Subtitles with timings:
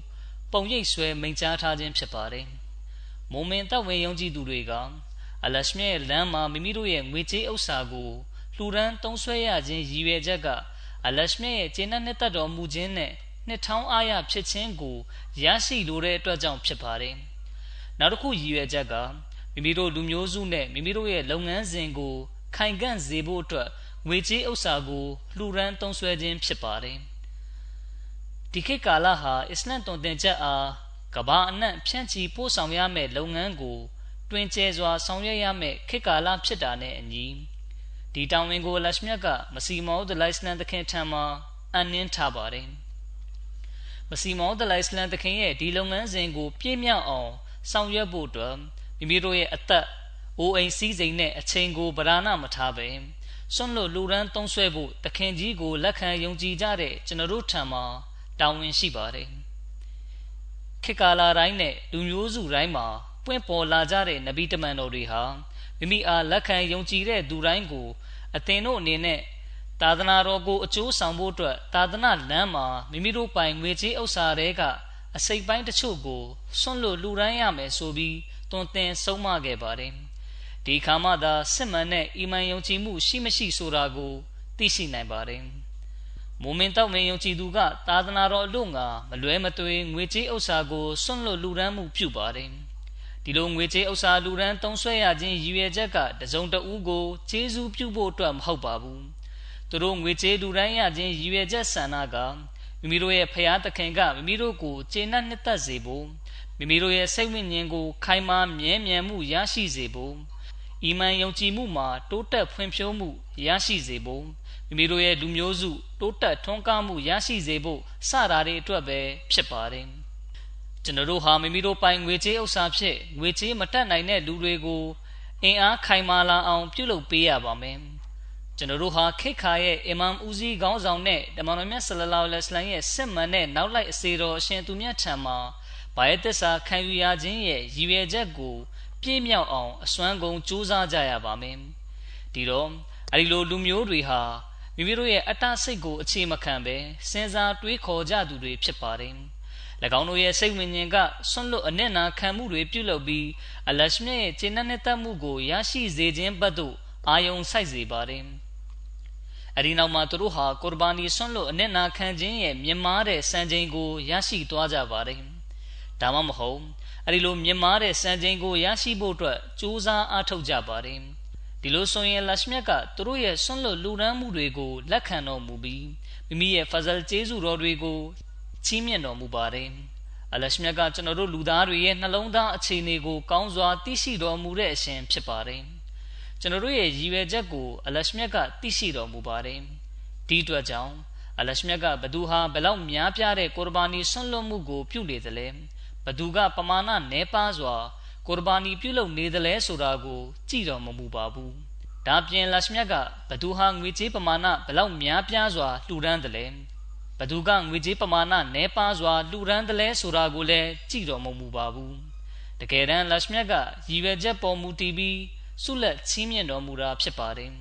[0.51, 2.45] ပုံရိပ်ဆွဲမိန့်ကြားထားခြင်းဖြစ်ပါတယ်။
[3.31, 4.71] မုံမင်တပ်ဝင်ယုံကြည်သူတွေက
[5.45, 8.11] အလရှမြရဲ့လမ်းမှာမိမိတို့ရဲ့ငွေကြေးဥစ္စာကို
[8.57, 10.47] လူရန်သုံးဆွဲရခြင်းရည်ရွယ်ချက်က
[11.05, 13.11] အလရှမြရဲ့ခြေနှက်နှစ်သက်တော်မူခြင်းနဲ့
[13.47, 14.97] နှစ်ထောင်းအားရဖြစ်ခြင်းကို
[15.43, 17.15] ရရှိလိုတဲ့အတွက်ကြောင့်ဖြစ်ပါတယ်။
[17.99, 18.93] နောက်တစ်ခုရည်ရွယ်ချက်က
[19.53, 22.15] မိမိတို့လူမျိုးစုနဲ့မိမိတို့ရဲ့လုပ်ငန်းစဉ်ကို
[22.55, 23.69] ခိုင်ခန့်စေဖို့အတွက်
[24.07, 25.05] ငွေကြေးဥစ္စာကို
[25.37, 26.97] လှူဒန်းသုံးစွဲခြင်းဖြစ်ပါတယ်
[28.51, 30.67] ဒီခေတ်ကာလဟာအစ္စလမ်တုံသင်ချက်အား
[31.15, 33.79] ကဘာအနှံ့ဖြန့်ချီပို့ဆောင်ရမယ့်လုပ်ငန်းကို
[34.31, 37.25] တွင်ကျဲစွာဆောင်ရွက်ရမယ့်ခေတ်ကာလဖြစ်တာနဲ့အညီ
[38.13, 41.25] ဒီတောင်ဝင်ကိုလက်ရှမြတ်ကမစီမောဒလိုင်စလန်သခင်ထံမှာ
[41.73, 42.67] အန်နင်းထားပါတယ်
[44.09, 47.31] မစီမောဒလိုင်စလန်သခင်ရဲ့ဒီလုပ်ငန်းစဉ်ကို ပြည့်မြောက်အောင်
[47.71, 48.55] ဆောင်ရွက်ဖို့အတွက်
[48.97, 49.85] မိမိတို့ရဲ့အသက်
[50.39, 52.87] အိုအိမ်စည်းစိမ်နဲ့အချိန်ကိုဗราဏမထားပဲ
[53.55, 57.83] စွန့်လွတ်လူရန်သုံးဆွဲဖို့တခင်ကြီးကိုလက်ခံယုံကြည်ကြတဲ့ကျွန်တော်တို့ထံမှာ
[58.39, 59.27] တာဝန်ရှိပါတယ်
[60.83, 62.87] ခေတ်ကာလတိုင်းနဲ့လူမျိုးစုတိုင်းမှာ
[63.25, 65.23] ပွင့်ပေါ်လာကြတဲ့နဗီတမန်တော်တွေဟာ
[65.79, 67.87] မိမိအားလက်ခံယုံကြည်တဲ့သူတိုင်းကို
[68.35, 69.19] အသင်တို့အနေနဲ့
[69.81, 74.61] သာသနာတော်ကိုအကျိုးဆောင်ဖို့အတွက်သာသနာလမ်းမှာမိမိတို့ပိုင်ငွေကြေးဥစ္စာတွေက
[75.15, 76.23] အစိတ်ပိုင်းတချို့ကို
[76.59, 78.17] ဆွန့်လွတ်လူရန်ရမယ်ဆိုပြီး
[78.51, 79.93] တွင်တင်ဆုံးမခဲ့ပါတယ်
[80.65, 84.13] ဒီခါမှသာစစ်မှန်တဲ့အီမန်ယုံကြည်မှုရှိမရှိဆိုတာကို
[84.57, 85.43] သိရှိနိုင်ပါတယ်
[86.41, 92.49] မုံမင်တောက်မင်ယုံကြည်သူကသာသနာတော်အလို့ငါမလွဲမသွေငွေကြေးဥစ္စာကိုဆွန့်လွတ်လူရန်မှုပြုပါတယ်
[93.23, 99.03] ဒီလိုငွေကြေးဥစ္စာလူရန်တုံးဆွဲရခြင်းရည်ရွယ်ချက်ကတစုံတဦးကိုကျေးဇူးပြုဖို့အတွက်မဟုတ်ပါဘူး
[99.69, 102.15] သူတို့ငွေကြေးလူရန်ရခြင်းရည်ရွယ်ချက်ဆန္ဒက
[102.79, 106.05] မိမိတို့ရဲ့ဖရာသခင်ကမိမိတို့ကိုကျေနပ်နှစ်သက်စေဖို့
[106.57, 110.15] မိမိတို့ရဲ့စိတ်ဝိညာဉ်ကိုခိုင်မာမြဲမြံမှုရရှိစေဖို့
[110.85, 113.09] အီမန်ယုံကြည်မှုမှာ တိုးတက်ဖွံ့ဖြိုးမှု
[113.45, 114.25] ရရှိစေဖို့
[114.67, 118.99] မိမိတို့ရဲ့လူမျိုးစု တိုးတက်ထွန်းကားမှုရရှိစေဖို့စတာတွေအတွက်ပဲ
[119.31, 119.87] ဖြစ်ပါတယ်
[120.83, 124.83] ကျွန်တော်တို့ဟာမိမိတို့ပိုင်ငွေကြေးဥစ္စာဖြင့်ငွေကြေးမတက်နိုင်တဲ့လူတွေကို
[125.43, 127.77] အင်အားခိုင်မာလာအောင် ပြုလုပ်ပေးရပါမယ်
[128.57, 135.37] ကျွန်တော်တို့ဟာခိခါရဲ့အီမမ်ဦးစီးခေါင်းဆောင်နဲ့တမန်တော်မြတ်ဆလလောလ္လဟ်အလိုင်းရဲ့စစ်မှန်တဲ့နောက်လိုက်အစေတော်အရှင်သူမြတ်ထံမှာ
[135.95, 138.55] ဘာယသစ္စာခံယူရခြင်းရဲ့ရည်ရွယ်ချက်ကို
[139.01, 141.57] ပြည့်မြောက်အောင်အစွမ်းကုန်ကြိုးစားကြရပါမယ်
[142.33, 142.69] ဒီတော့
[143.13, 144.21] အဲဒီလိုလူမျိုးတွေဟာ
[144.75, 146.75] မိမိတို့ရဲ့အတ္တစိတ်ကိုအခြေမခံပဲ
[147.09, 149.15] စဉ်းစားတွေးခေါ်ကြသူတွေဖြစ်ပါတယ်၎
[149.99, 150.97] င်းတို့ရဲ့စိတ်ဝိညာဉ်က
[151.29, 153.27] ဆွန့်လွတ်အနစ်နာခံမှုတွေပြုလုပ်ပြီး
[153.69, 156.75] အလရှမြရဲ့ခြေနှက်နဲ့တတ်မှုကိုရရှိစေခြင်းဘက်သို့
[157.09, 158.23] အာယုံစိုက်စေပါတယ်
[159.57, 165.21] အဒီနောက်မှာသူတို့ဟာကုရ်ဘာနီဆွန့်လွတ်အနစ်နာခံခြင်းရဲ့မြင့်မားတဲ့စံချိန်ကိုရရှိသွားကြပါတယ်
[166.01, 166.61] ဒါမှမဟုတ်
[167.07, 170.99] အဲဒီလိုမြင့်မားတဲ့စံချိန်ကိုရရှိဖို့အတွက်ကြိုးစားအားထုတ်ကြပါတယ်
[171.61, 175.87] ဒီလိုဆိုရင်လရှမြတ်ကသူတို့ရဲ့ဆွန့်လွတ်လူရန်မှုတွေကိုလက်ခံတော်မူပြီး
[176.27, 177.99] မိမိရဲ့ဖဇလ်ကျေးဇူးတော်တွေကို
[178.65, 179.69] ချီးမြှင့်တော်မူပါတယ်
[180.33, 185.63] အလရှမြတ်ကကျွန်တော်တို့လူသားတွေရဲ့နှလုံးသားအခြေအနေကိုကောင်းစွာသိရှိတော်မူတဲ့အရှင်ဖြစ်ပါတယ်
[186.41, 189.59] ကျွန်တော်တို့ရဲ့ရည်ရွယ်ချက်ကိုအလရှမြတ်ကသိရှိတော်မူပါတယ်
[190.27, 190.93] ဒီအတွက်ကြောင့်
[191.39, 195.47] အလရှမြတ်ကဘသူဟာဘလောက်များပြားတဲ့ကုရ်ဘာနီဆွန့်လွတ်မှုကိုပြုနေသလဲ
[196.05, 197.75] ဘသူကပမာဏနည်းပါးစွာ
[198.27, 201.53] ကုရ်ဘာနီပြုလုပ်နေသလဲဆိုတာကို ကြည့်တော်မမူပါဘူး
[202.07, 202.95] ဒါပြင်လရှမြတ်က
[203.29, 206.45] ဘသူဟာငွေကြေးပမာဏဘလောက်များပြားစွာလှူဒန်းတယ်လဲ
[207.19, 211.95] ဘသူကငွေကြေးပမာဏနည်းပါးစွာလှူဒန်းတယ်လဲဆိုတာကိုလည်းကြည့်တော်မမူပါဘူး
[212.59, 213.53] တကယ်တမ်းလရှမြတ်က
[213.89, 215.19] ရည်ရွယ်ချက်ပေါ်မူတည်ပြီး
[215.63, 217.51] ဆုလက်ချီးမြှင့်တော်မူတာဖြစ်ပါတယ်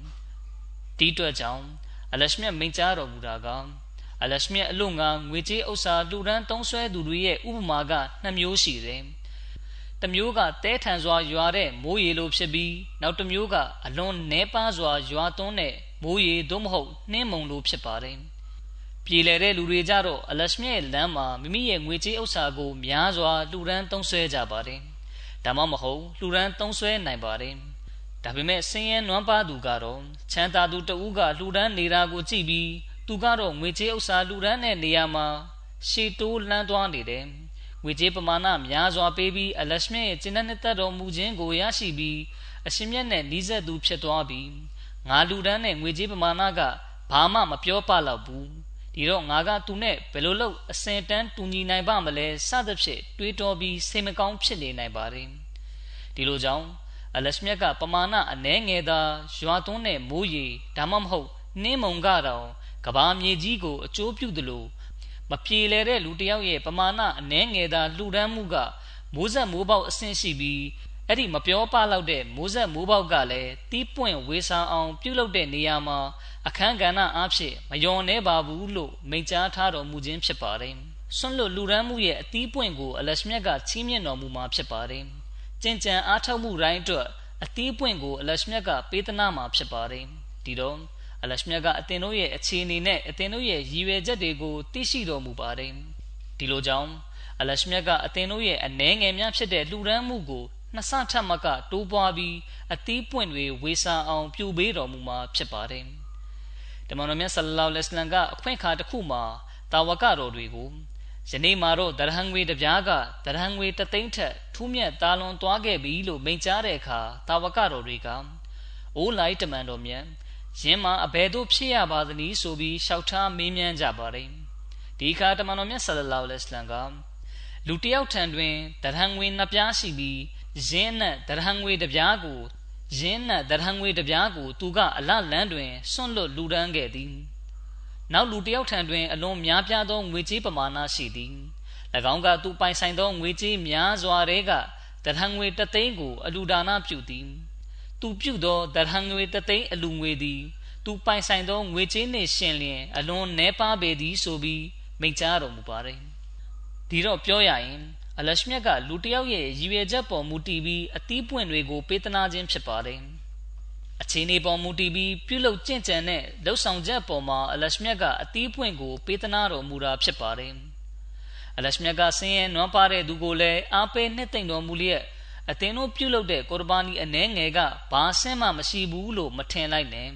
[0.98, 1.64] ဒီအတွက်ကြောင့်
[2.12, 3.48] အလရှမြတ်မိန့်ကြားတော်မူတာက
[4.22, 9.02] အလရှမြတ်အလို့ငါငွေကြေးဥစ္စာလှူဒန်းသုံးဆွဲသူတွေရဲ့ဥပမာကနှစ်မျိုးရှိတယ်။
[10.00, 13.56] တစ်မျိုးကတဲထန်စွာရွာတဲ့မိုးရေလိုဖြစ်ပြီးနောက်တစ်မျိုးက
[13.86, 18.16] အလွန်နှဲပါစွာရွာသွန်းတဲ့မိုးရေသို့မဟုတ်နှင်းမုန်လိုဖြစ်ပါတယ်။
[19.06, 24.80] ပြည်လဲတဲ့လူတွေကြတော့အလရှမြတ်ရဲ့လမ်းမှာမိမိရဲ့ငွေကြေးဥစ္စာကိုများစွာလှူဒန်းသုံးဆွဲကြပါတယ်။
[25.44, 27.54] ဒါမှမဟုတ်လှူဒန်းသုံးဆွဲနိုင်ပါတယ်။
[28.24, 30.00] ဒါပေမဲ့ဆင်းရဲနွမ်းပါသူကတော့
[30.32, 32.70] ချမ်းသာသူတဦးကလှူဒန်းနေတာကိုကြည့်ပြီး
[33.12, 35.26] သူကတော့ငွေကြေးဥစ္စာလူရန်တဲ့နေရာမှာ
[35.88, 37.24] ရှေတိုးလှမ်းသွားနေတယ်
[37.82, 42.18] ငွေကြေးပမာဏများစွာပေးပြီးအလရှမြရဲ့ကျင့်တဲ့နှစ်သက်တော်မူခြင်းကိုရရှိပြီး
[42.66, 44.48] အရှင်မြတ်နဲ့နှီးဆက်သူဖြစ်သွားပြီး
[45.08, 46.60] ငါလူရန်နဲ့ငွေကြေးပမာဏက
[47.10, 48.48] ဘာမှမပြောပလောက်ဘူး
[48.94, 55.28] ဒီတော့ငါကသူနဲ့ဘယ်လိုလုပ်အစင်တန်းတူညီနိုင်ပါမလဲစသဖြင့်တွေးတောပြီးစိတ်မကောင်းဖြစ်နေနိုင်ပါတယ်
[56.14, 56.66] ဒီလိုကြောင့်
[57.16, 59.00] အလရှမြတ်ကပမာဏအနှဲငယ်သာ
[59.36, 61.28] ရွာသွန်းတဲ့မိုးရေဒါမှမဟုတ်
[61.62, 62.46] နှင်းမုံကတော့
[62.84, 64.64] ကဘာမြေကြီးကိုအကျိုးပြုသလို
[65.30, 68.56] မပြေလည်တဲ့လူတစ်ယောက်ရဲ့ပမာဏအနှဲငယ်သာလှူဒန်းမှုက
[69.14, 70.62] မိုးဆက်မိုးပေါက်အဆင့်ရှိပြီး
[71.06, 75.98] အဲ့ဒီမပြောပလောက်တဲ့မိုးဆက်မိုးပေါက်ကလည်းတီးပွင့်ဝေဆာအောင်ပြုလုပ်တဲ့နေရာမှာ
[76.46, 80.74] အခန်းကဏ္ဍအားဖြင့်မယုံနေပါဘူးလို့မိန့်ကြားထားတော်မူခြင်းဖြစ်ပါတယ်။
[81.16, 85.04] ဆွန့်လွတ်လူရန်မှုရဲ့အတီးပွင့်ကိုအလရှမြတ်ကချီးမြှင့်တော်မူမှာဖြစ်ပါတယ်။
[85.62, 87.06] ကြင်ကြံအားထုတ်မှုတိုင်းအတွက်
[87.44, 90.04] အတီးပွင့်ကိုအလရှမြတ်ကပေးသနာမှာဖြစ်ပါတယ်။
[90.44, 90.78] ဒီတော့
[91.22, 95.72] အလရှမြတ်ကအသင်တို့ရဲ့အခြေအနေနဲ့အသင်တို့ရဲ့ရည်ရွယ်ချက်တွေကိုသိရှိတော်မူပါတယ်
[96.38, 96.90] ဒီလိုကြောင့်
[97.40, 102.36] အလရှမြတ်ကအသင်တို့ရဲ့အနှဲငယ်များဖြစ်တဲ့လှူဒန်းမှုကိုနှစ်ဆထပ်မကတိုးပွားပြီး
[102.72, 105.84] အသီးပွင့်တွေဝေစာအောင်ပြုပေးတော်မူမှာဖြစ်ပါတယ်
[106.88, 109.22] တမန်တော်မြတ်ဆလလောလ္လဟ်အလိုင်းကအခွင့်အခါတစ်ခုမှာ
[109.72, 110.70] တာဝကတော်တွေကို
[111.30, 112.90] ယနေ့မှာတော့ဒရဟံငွေတပြားက
[113.24, 118.08] ဒရဟံငွေတသိန်းထက်ထူးမြတ်တာလွန်သွားခဲ့ပြီလို့မိန့်ကြားတဲ့အခါတာဝကတော်တွေက
[118.96, 120.04] အိုးလိုက်တမန်တော်မြတ်
[120.60, 124.28] ယင်းမှာအဘယ်သို့ဖြစ်ရပါသနည်းဆိုပြီးလျှောက်ထားမေးမြန်းကြပါတယ်
[124.98, 126.74] ဒီအခါတမန်တော်မြတ်ဆလလောလ္လဟ်အလัยဟ်က
[127.68, 130.20] လူတယောက်ထံတွင်ဒရဟံငွေနှစ်ပြားရှိပြီး
[130.68, 132.40] ယင်းနဲ့ဒရဟံငွေတစ်ပြားကို
[132.98, 137.14] ယင်းနဲ့ဒရဟံငွေတစ်ပြားကိုသူကအလလန်းတွင်ဆွန့်လွတ်လူဒန်းခဲ့သည်
[138.12, 141.34] နောက်လူတယောက်ထံတွင်အလွန်များပြားသောငွေကြေးပမာဏရှိသည်၎
[142.12, 144.50] င်းကသူပိုင်ဆိုင်သောငွေကြေးများစွာတွေက
[145.04, 147.26] တရဟံငွေတသိန်းကိုအလူဒါနပြုသည်
[148.00, 150.40] သူပြုသောတရဟံငွေတသိန်းအလူငွေသည်
[150.84, 154.64] သူပိုင်ဆိုင်သောငွေကြေးနှင့်ရှင်လျင်အလွန်နှဲပါပေသည်ဆိုပြီး
[155.00, 156.00] မိန့်ကြားတော်မူပါတယ်
[156.88, 157.80] ဒီတော့ပြောရရင်
[158.18, 163.00] အလရှမြတ်ကလူတယောက်ရဲ့ရည်ရွယ်ချက်ပေါ်မူတည်ပြီးအသီးပွင့်တွေကိုပေးသနာခြင်းဖြစ်ပါတယ်
[164.02, 170.52] အခြေအနေပေါ်မူတည်ပြီးပြုလုပ်ကြင့်ကြံတဲ့လှုပ်ဆောင်ချက်ပေါ်မှာအလရှမြတ်ကအသီးပွင့်ကိုပေးသနာတော်မူတာဖြစ်ပါတယ်
[171.56, 175.02] အလရှမြတ်ကဆင်းရဲနွမ်းပါတဲ့သူကိုလည်းအားပေးနှစ်သိမ့်တော်မူလျက်
[175.50, 177.58] အသင်တို့ပြုလုပ်တဲ့ကုရ်ဘာနီအနှဲငယ်က
[177.92, 180.08] ဘာဆင်းမှမရှိဘူးလို့မထင်လိုက်နဲ့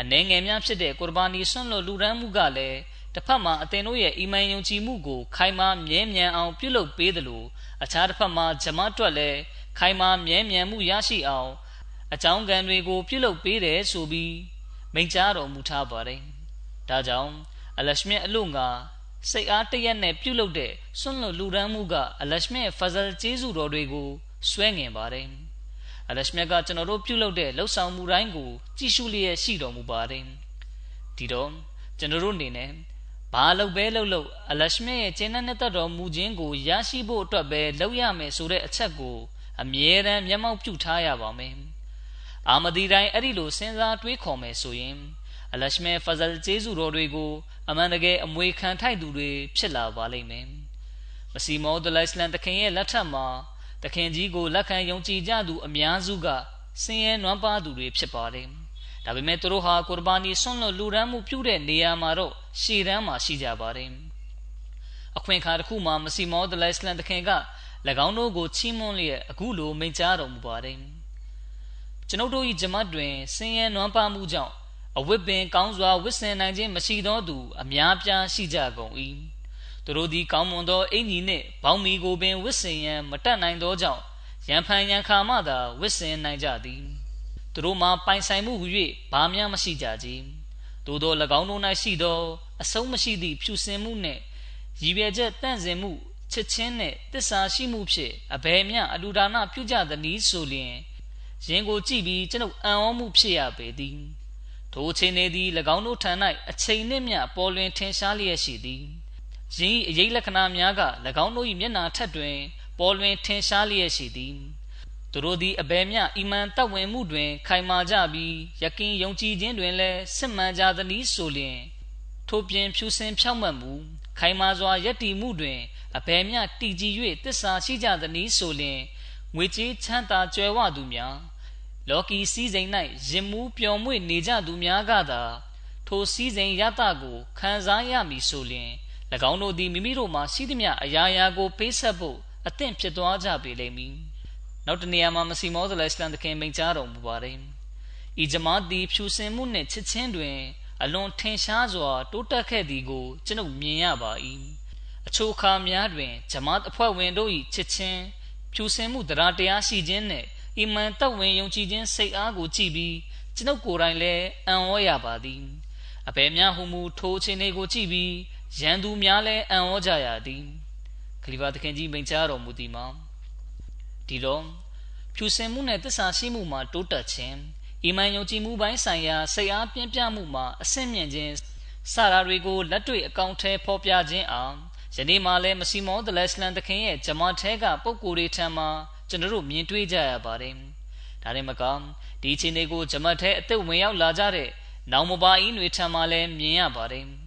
[0.00, 2.78] အနှဲငယ်များဖြစ်တဲ့ကုရ်ဘာနီဆွန့်လွတ်လူရန်မှုကလည်း
[3.14, 7.44] တစ်ဖက်မှာအသင်တို့ရဲ့အီမန်ယုံကြည်မှုကို ခိုင်မာမြဲမြံအောင်ပြုလုပ်ပေးသလို
[7.82, 9.38] အခြားတစ်ဖက်မှာဂျမတ်တွက်လည်း
[9.78, 11.50] ခိုင်မာမြဲမြံမှုရရှိအောင်
[12.14, 14.34] အကြောင်းကံတွေကိုပြုလုပ်ပေးတယ်ဆိုပြီး
[14.94, 16.20] မိန့်ကြားတော်မူထားပါတယ်။
[16.88, 17.32] ဒါကြောင့်
[17.78, 18.68] အလရှမြအလို့ငါ
[19.30, 24.10] စိတ်အားတရက်နဲ့ပြုလုပ်တဲ့ဆွန့်လွတ်လူရန်မှုကအလရှမြဖဇလ်ကျေးဇူးတော်တွေကို
[24.50, 25.26] ဆွဲငင်ပါတယ်။
[26.08, 30.24] အလရှမြကကျွန်တော်တို့ပြုလုပ်တဲ့လှုပ်ဆောင်မှုတိုင်းကိုကြည့်ရှုလျက်ရှိတော်မူပါတယ်။
[31.16, 31.50] ဒီတော့
[31.98, 32.70] ကျွန်တော်တို့အနေနဲ့
[33.32, 39.16] ဘာလုပ်ပဲလုပ်လို့အလရှမြရဲ့ကျင့်တဲ့သက်တော်မူခြင်းကိုရရှိဖို့အတွက်ပဲလုပ်ရမယ်ဆိုတဲ့အချက်ကို
[39.62, 41.54] အမြဲတမ်းမျက်မှောက်ပြုထားရပါမယ်။
[42.48, 44.96] အာမဒီတိုင်းအဲ့ဒီလိုစဉ်းစားတွေးခေါ်မယ်ဆိုရင်
[45.52, 47.32] အလရှမြဖဇလ်ကျေးဇူးတော်တွေကို
[47.68, 50.46] အမှန်တကယ်အမွေခံထိုက်သူတွေဖြစ်လာပါလိမ့်မယ်။
[51.32, 53.26] မစီမောဒလိုင်စလန်တခင်ရဲ့လက်ထက်မှာ
[53.82, 56.26] တခင်ကြီးကိုလက်ခံယုံကြည်ကြသူအများစုက
[56.82, 58.48] ဆင်းရဲနွမ်းပါသူတွေဖြစ်ပါတယ်။
[59.06, 63.90] ဒါပေမဲ့သူတို့ဟာကုရ်ဘာနီဆွန့်လွတ်လူရန်မှုပြုတဲ့နေရာမှာတော့ရှေ့တန်းမှာရှိကြပါတယ်
[65.16, 67.30] အခွင့်အခါတစ်ခုမှာမစီမောဒလိုင်စလန်တခင်က၎
[68.06, 70.78] င်းတို့ကိုချီးမွမ်းလျက်အခုလိုမိန့်ကြားတော်မူပါတယ်
[72.08, 74.52] ကျွန်ုပ်တို့၏ဂျမတ်တွင်ဆင်းရဲနွမ်းပါမှုကြောင့်
[74.98, 78.94] အဝတ်ပင်ကောင်းစွာဝတ်ဆင်နိုင်ခြင်းမရှိသောသူအများပြားရှိကြကုန်၏
[79.86, 84.02] သူတို့သည်ကောင်းမွန်သောအင်ကြီးနှင့်ဘောင်းမီကိုပင်ဝတ်ဆင်ရန်မတတ်နိုင်သောကြောင့်
[84.48, 86.82] ရန်ဖန်ရန်ခါမှသာဝတ်ဆင်နိုင်ကြသည်
[87.52, 88.66] သူတို့မှာပိုင်ဆိုင်မှုဟု၍
[89.12, 90.08] ဘာမှမရှိကြကြ
[90.86, 92.18] သို့သော၎င်းတို့၌ရှိသော
[92.62, 94.20] အဆုံးမရှိသည့်ဖြူစင်မှုနှင့်
[94.82, 95.90] ရည်ရွယ်ချက်တန့်စင်မှု
[96.32, 100.74] ချစ်ချင်းနှင့်တစ္ဆာရှိမှုဖြင့်အဘယ်မျှအလူဒါနပြုကြသနည်းဆိုလျင်
[101.48, 103.98] ရင်ကိုကြည့်ပြီးကျွန်ုပ်အံ့ဩမှုဖြစ်ရပေသည်
[104.72, 106.12] ထိုချိန်နေသည်၎င်းတို့ထံ၌
[106.50, 108.84] အချိန်နှင့်မျှပေါ်လွင်ထင်ရှားလျက်ရှိသည်
[109.54, 110.82] ယင်းအရေးလက္ခဏာများက၎
[111.24, 112.36] င်းတို့၏မျက်နာထက်တွင်
[112.78, 114.36] ပေါ်လွင်ထင်ရှားလျက်ရှိသည်
[115.12, 121.58] သူတို့သည်အဘယ်မျှအီမန်တပ်ဝင်မှုတွင် ခိုင်မာကြပြီးယကင်ယုံကြည်ခြင်းတွင်လည်းစစ်မှန်ကြသနည်းဆိုလျင်
[122.28, 123.72] ထိုပြင်ဖြူစင်ဖြောင့်မတ်မှု
[124.18, 125.60] ခိုင်မာစွာယက်တီမှုတွင်
[125.96, 126.92] အဘယ်မျှတည်ကြည်၍
[127.24, 128.80] တစ္ဆာရှိကြသနည်းဆိုလျင်
[129.36, 131.16] ငွေကြေးချမ်းသာကြွယ်ဝသူများ
[131.88, 132.70] လောကီစည်းစိမ်၌
[133.08, 135.22] ရင်မှုပျော်မွေ့နေကြသူများကသာ
[135.86, 138.70] ထိုစည်းစိမ်ရတကိုခံစားရမည်ဆိုလျင်၎
[139.30, 143.96] င်းတို့သည် မိမိတို့မှရှိသမျှအရာရာကို ပေးဆက်ဖို့အသင့်ဖြစ်သွားကြပေလိမ့်မည်
[144.66, 147.36] နောက်တနေရာမှာ မစီမောဇလအစ္စလမ်တခင်မိန့်ကြားတော်မူပါတယ်။
[148.22, 150.38] ဤဂျမားသည်ဖြူစင်မှုနှင့်ချစ်ချင်းတွင်
[150.82, 154.12] အလွန်ထင်ရှားစွာ တိုးတက်ခဲ့သည်ကိုကျွန်ုပ်မြင်ရပါ၏။
[155.06, 158.02] အချို့အခါများတွင်ဂျမားအဖွဲ့ဝင်တို့၏ချစ်ချင်း
[158.52, 160.26] ဖြူစင်မှုတရားတရားရှိခြင်းနှင့်
[160.58, 162.96] အီမန်တပ်ဝင်ယုံကြည်ခြင်းစိတ်အားကိုကြည့်ပြီး
[163.36, 165.42] ကျွန်ုပ်ကိုယ်တိုင်လည်းအံ့ဩရပါသည်။
[166.08, 168.12] အဘယ်များဟုမူထိုးခြင်းတွေကိုကြည့်ပြီး
[168.60, 170.44] ရန်သူများလည်းအံ့ဩကြရသည်။
[171.22, 172.86] ခလီဖာသခင်ကြီးမိန့်ကြားတော်မူသည်မှာ
[174.08, 174.44] ဒီတော့
[175.14, 177.38] ဖြူစင်မှုနဲ့တစ္ဆာရှိမှုမှာတိုးတက်ခြင်း
[177.84, 181.32] အီမန်ယုံကြည်မှုပိုင်းဆိုင်ရာစိတ်အားပြင်းပြမှုမှာအဆင့်မြင့်ခြင်း
[181.92, 184.54] စတာတွေကိုလက်တွေ့အကောင့်ထဲဖော်ပြခြင်းအောင်
[184.96, 188.68] ယနေ့မှလည်းမစီမောဒလက်စလန်တခင်ရဲ့ဂျမာထဲကပုံကိုယ်တွေထံမှာ
[189.08, 190.54] ကျွန်တော်တို့မြင်တွေ့ကြရပါတယ်။
[191.22, 191.62] ဒါရင်မက
[192.22, 194.48] ဒီအချိန်တွေကိုဂျမတ်ထဲအသက်ဝင်ရောက်လာကြတဲ့
[194.92, 197.06] နောင်မဘာအင်းတွေထံမှာလည်းမြင်ရပါတယ်။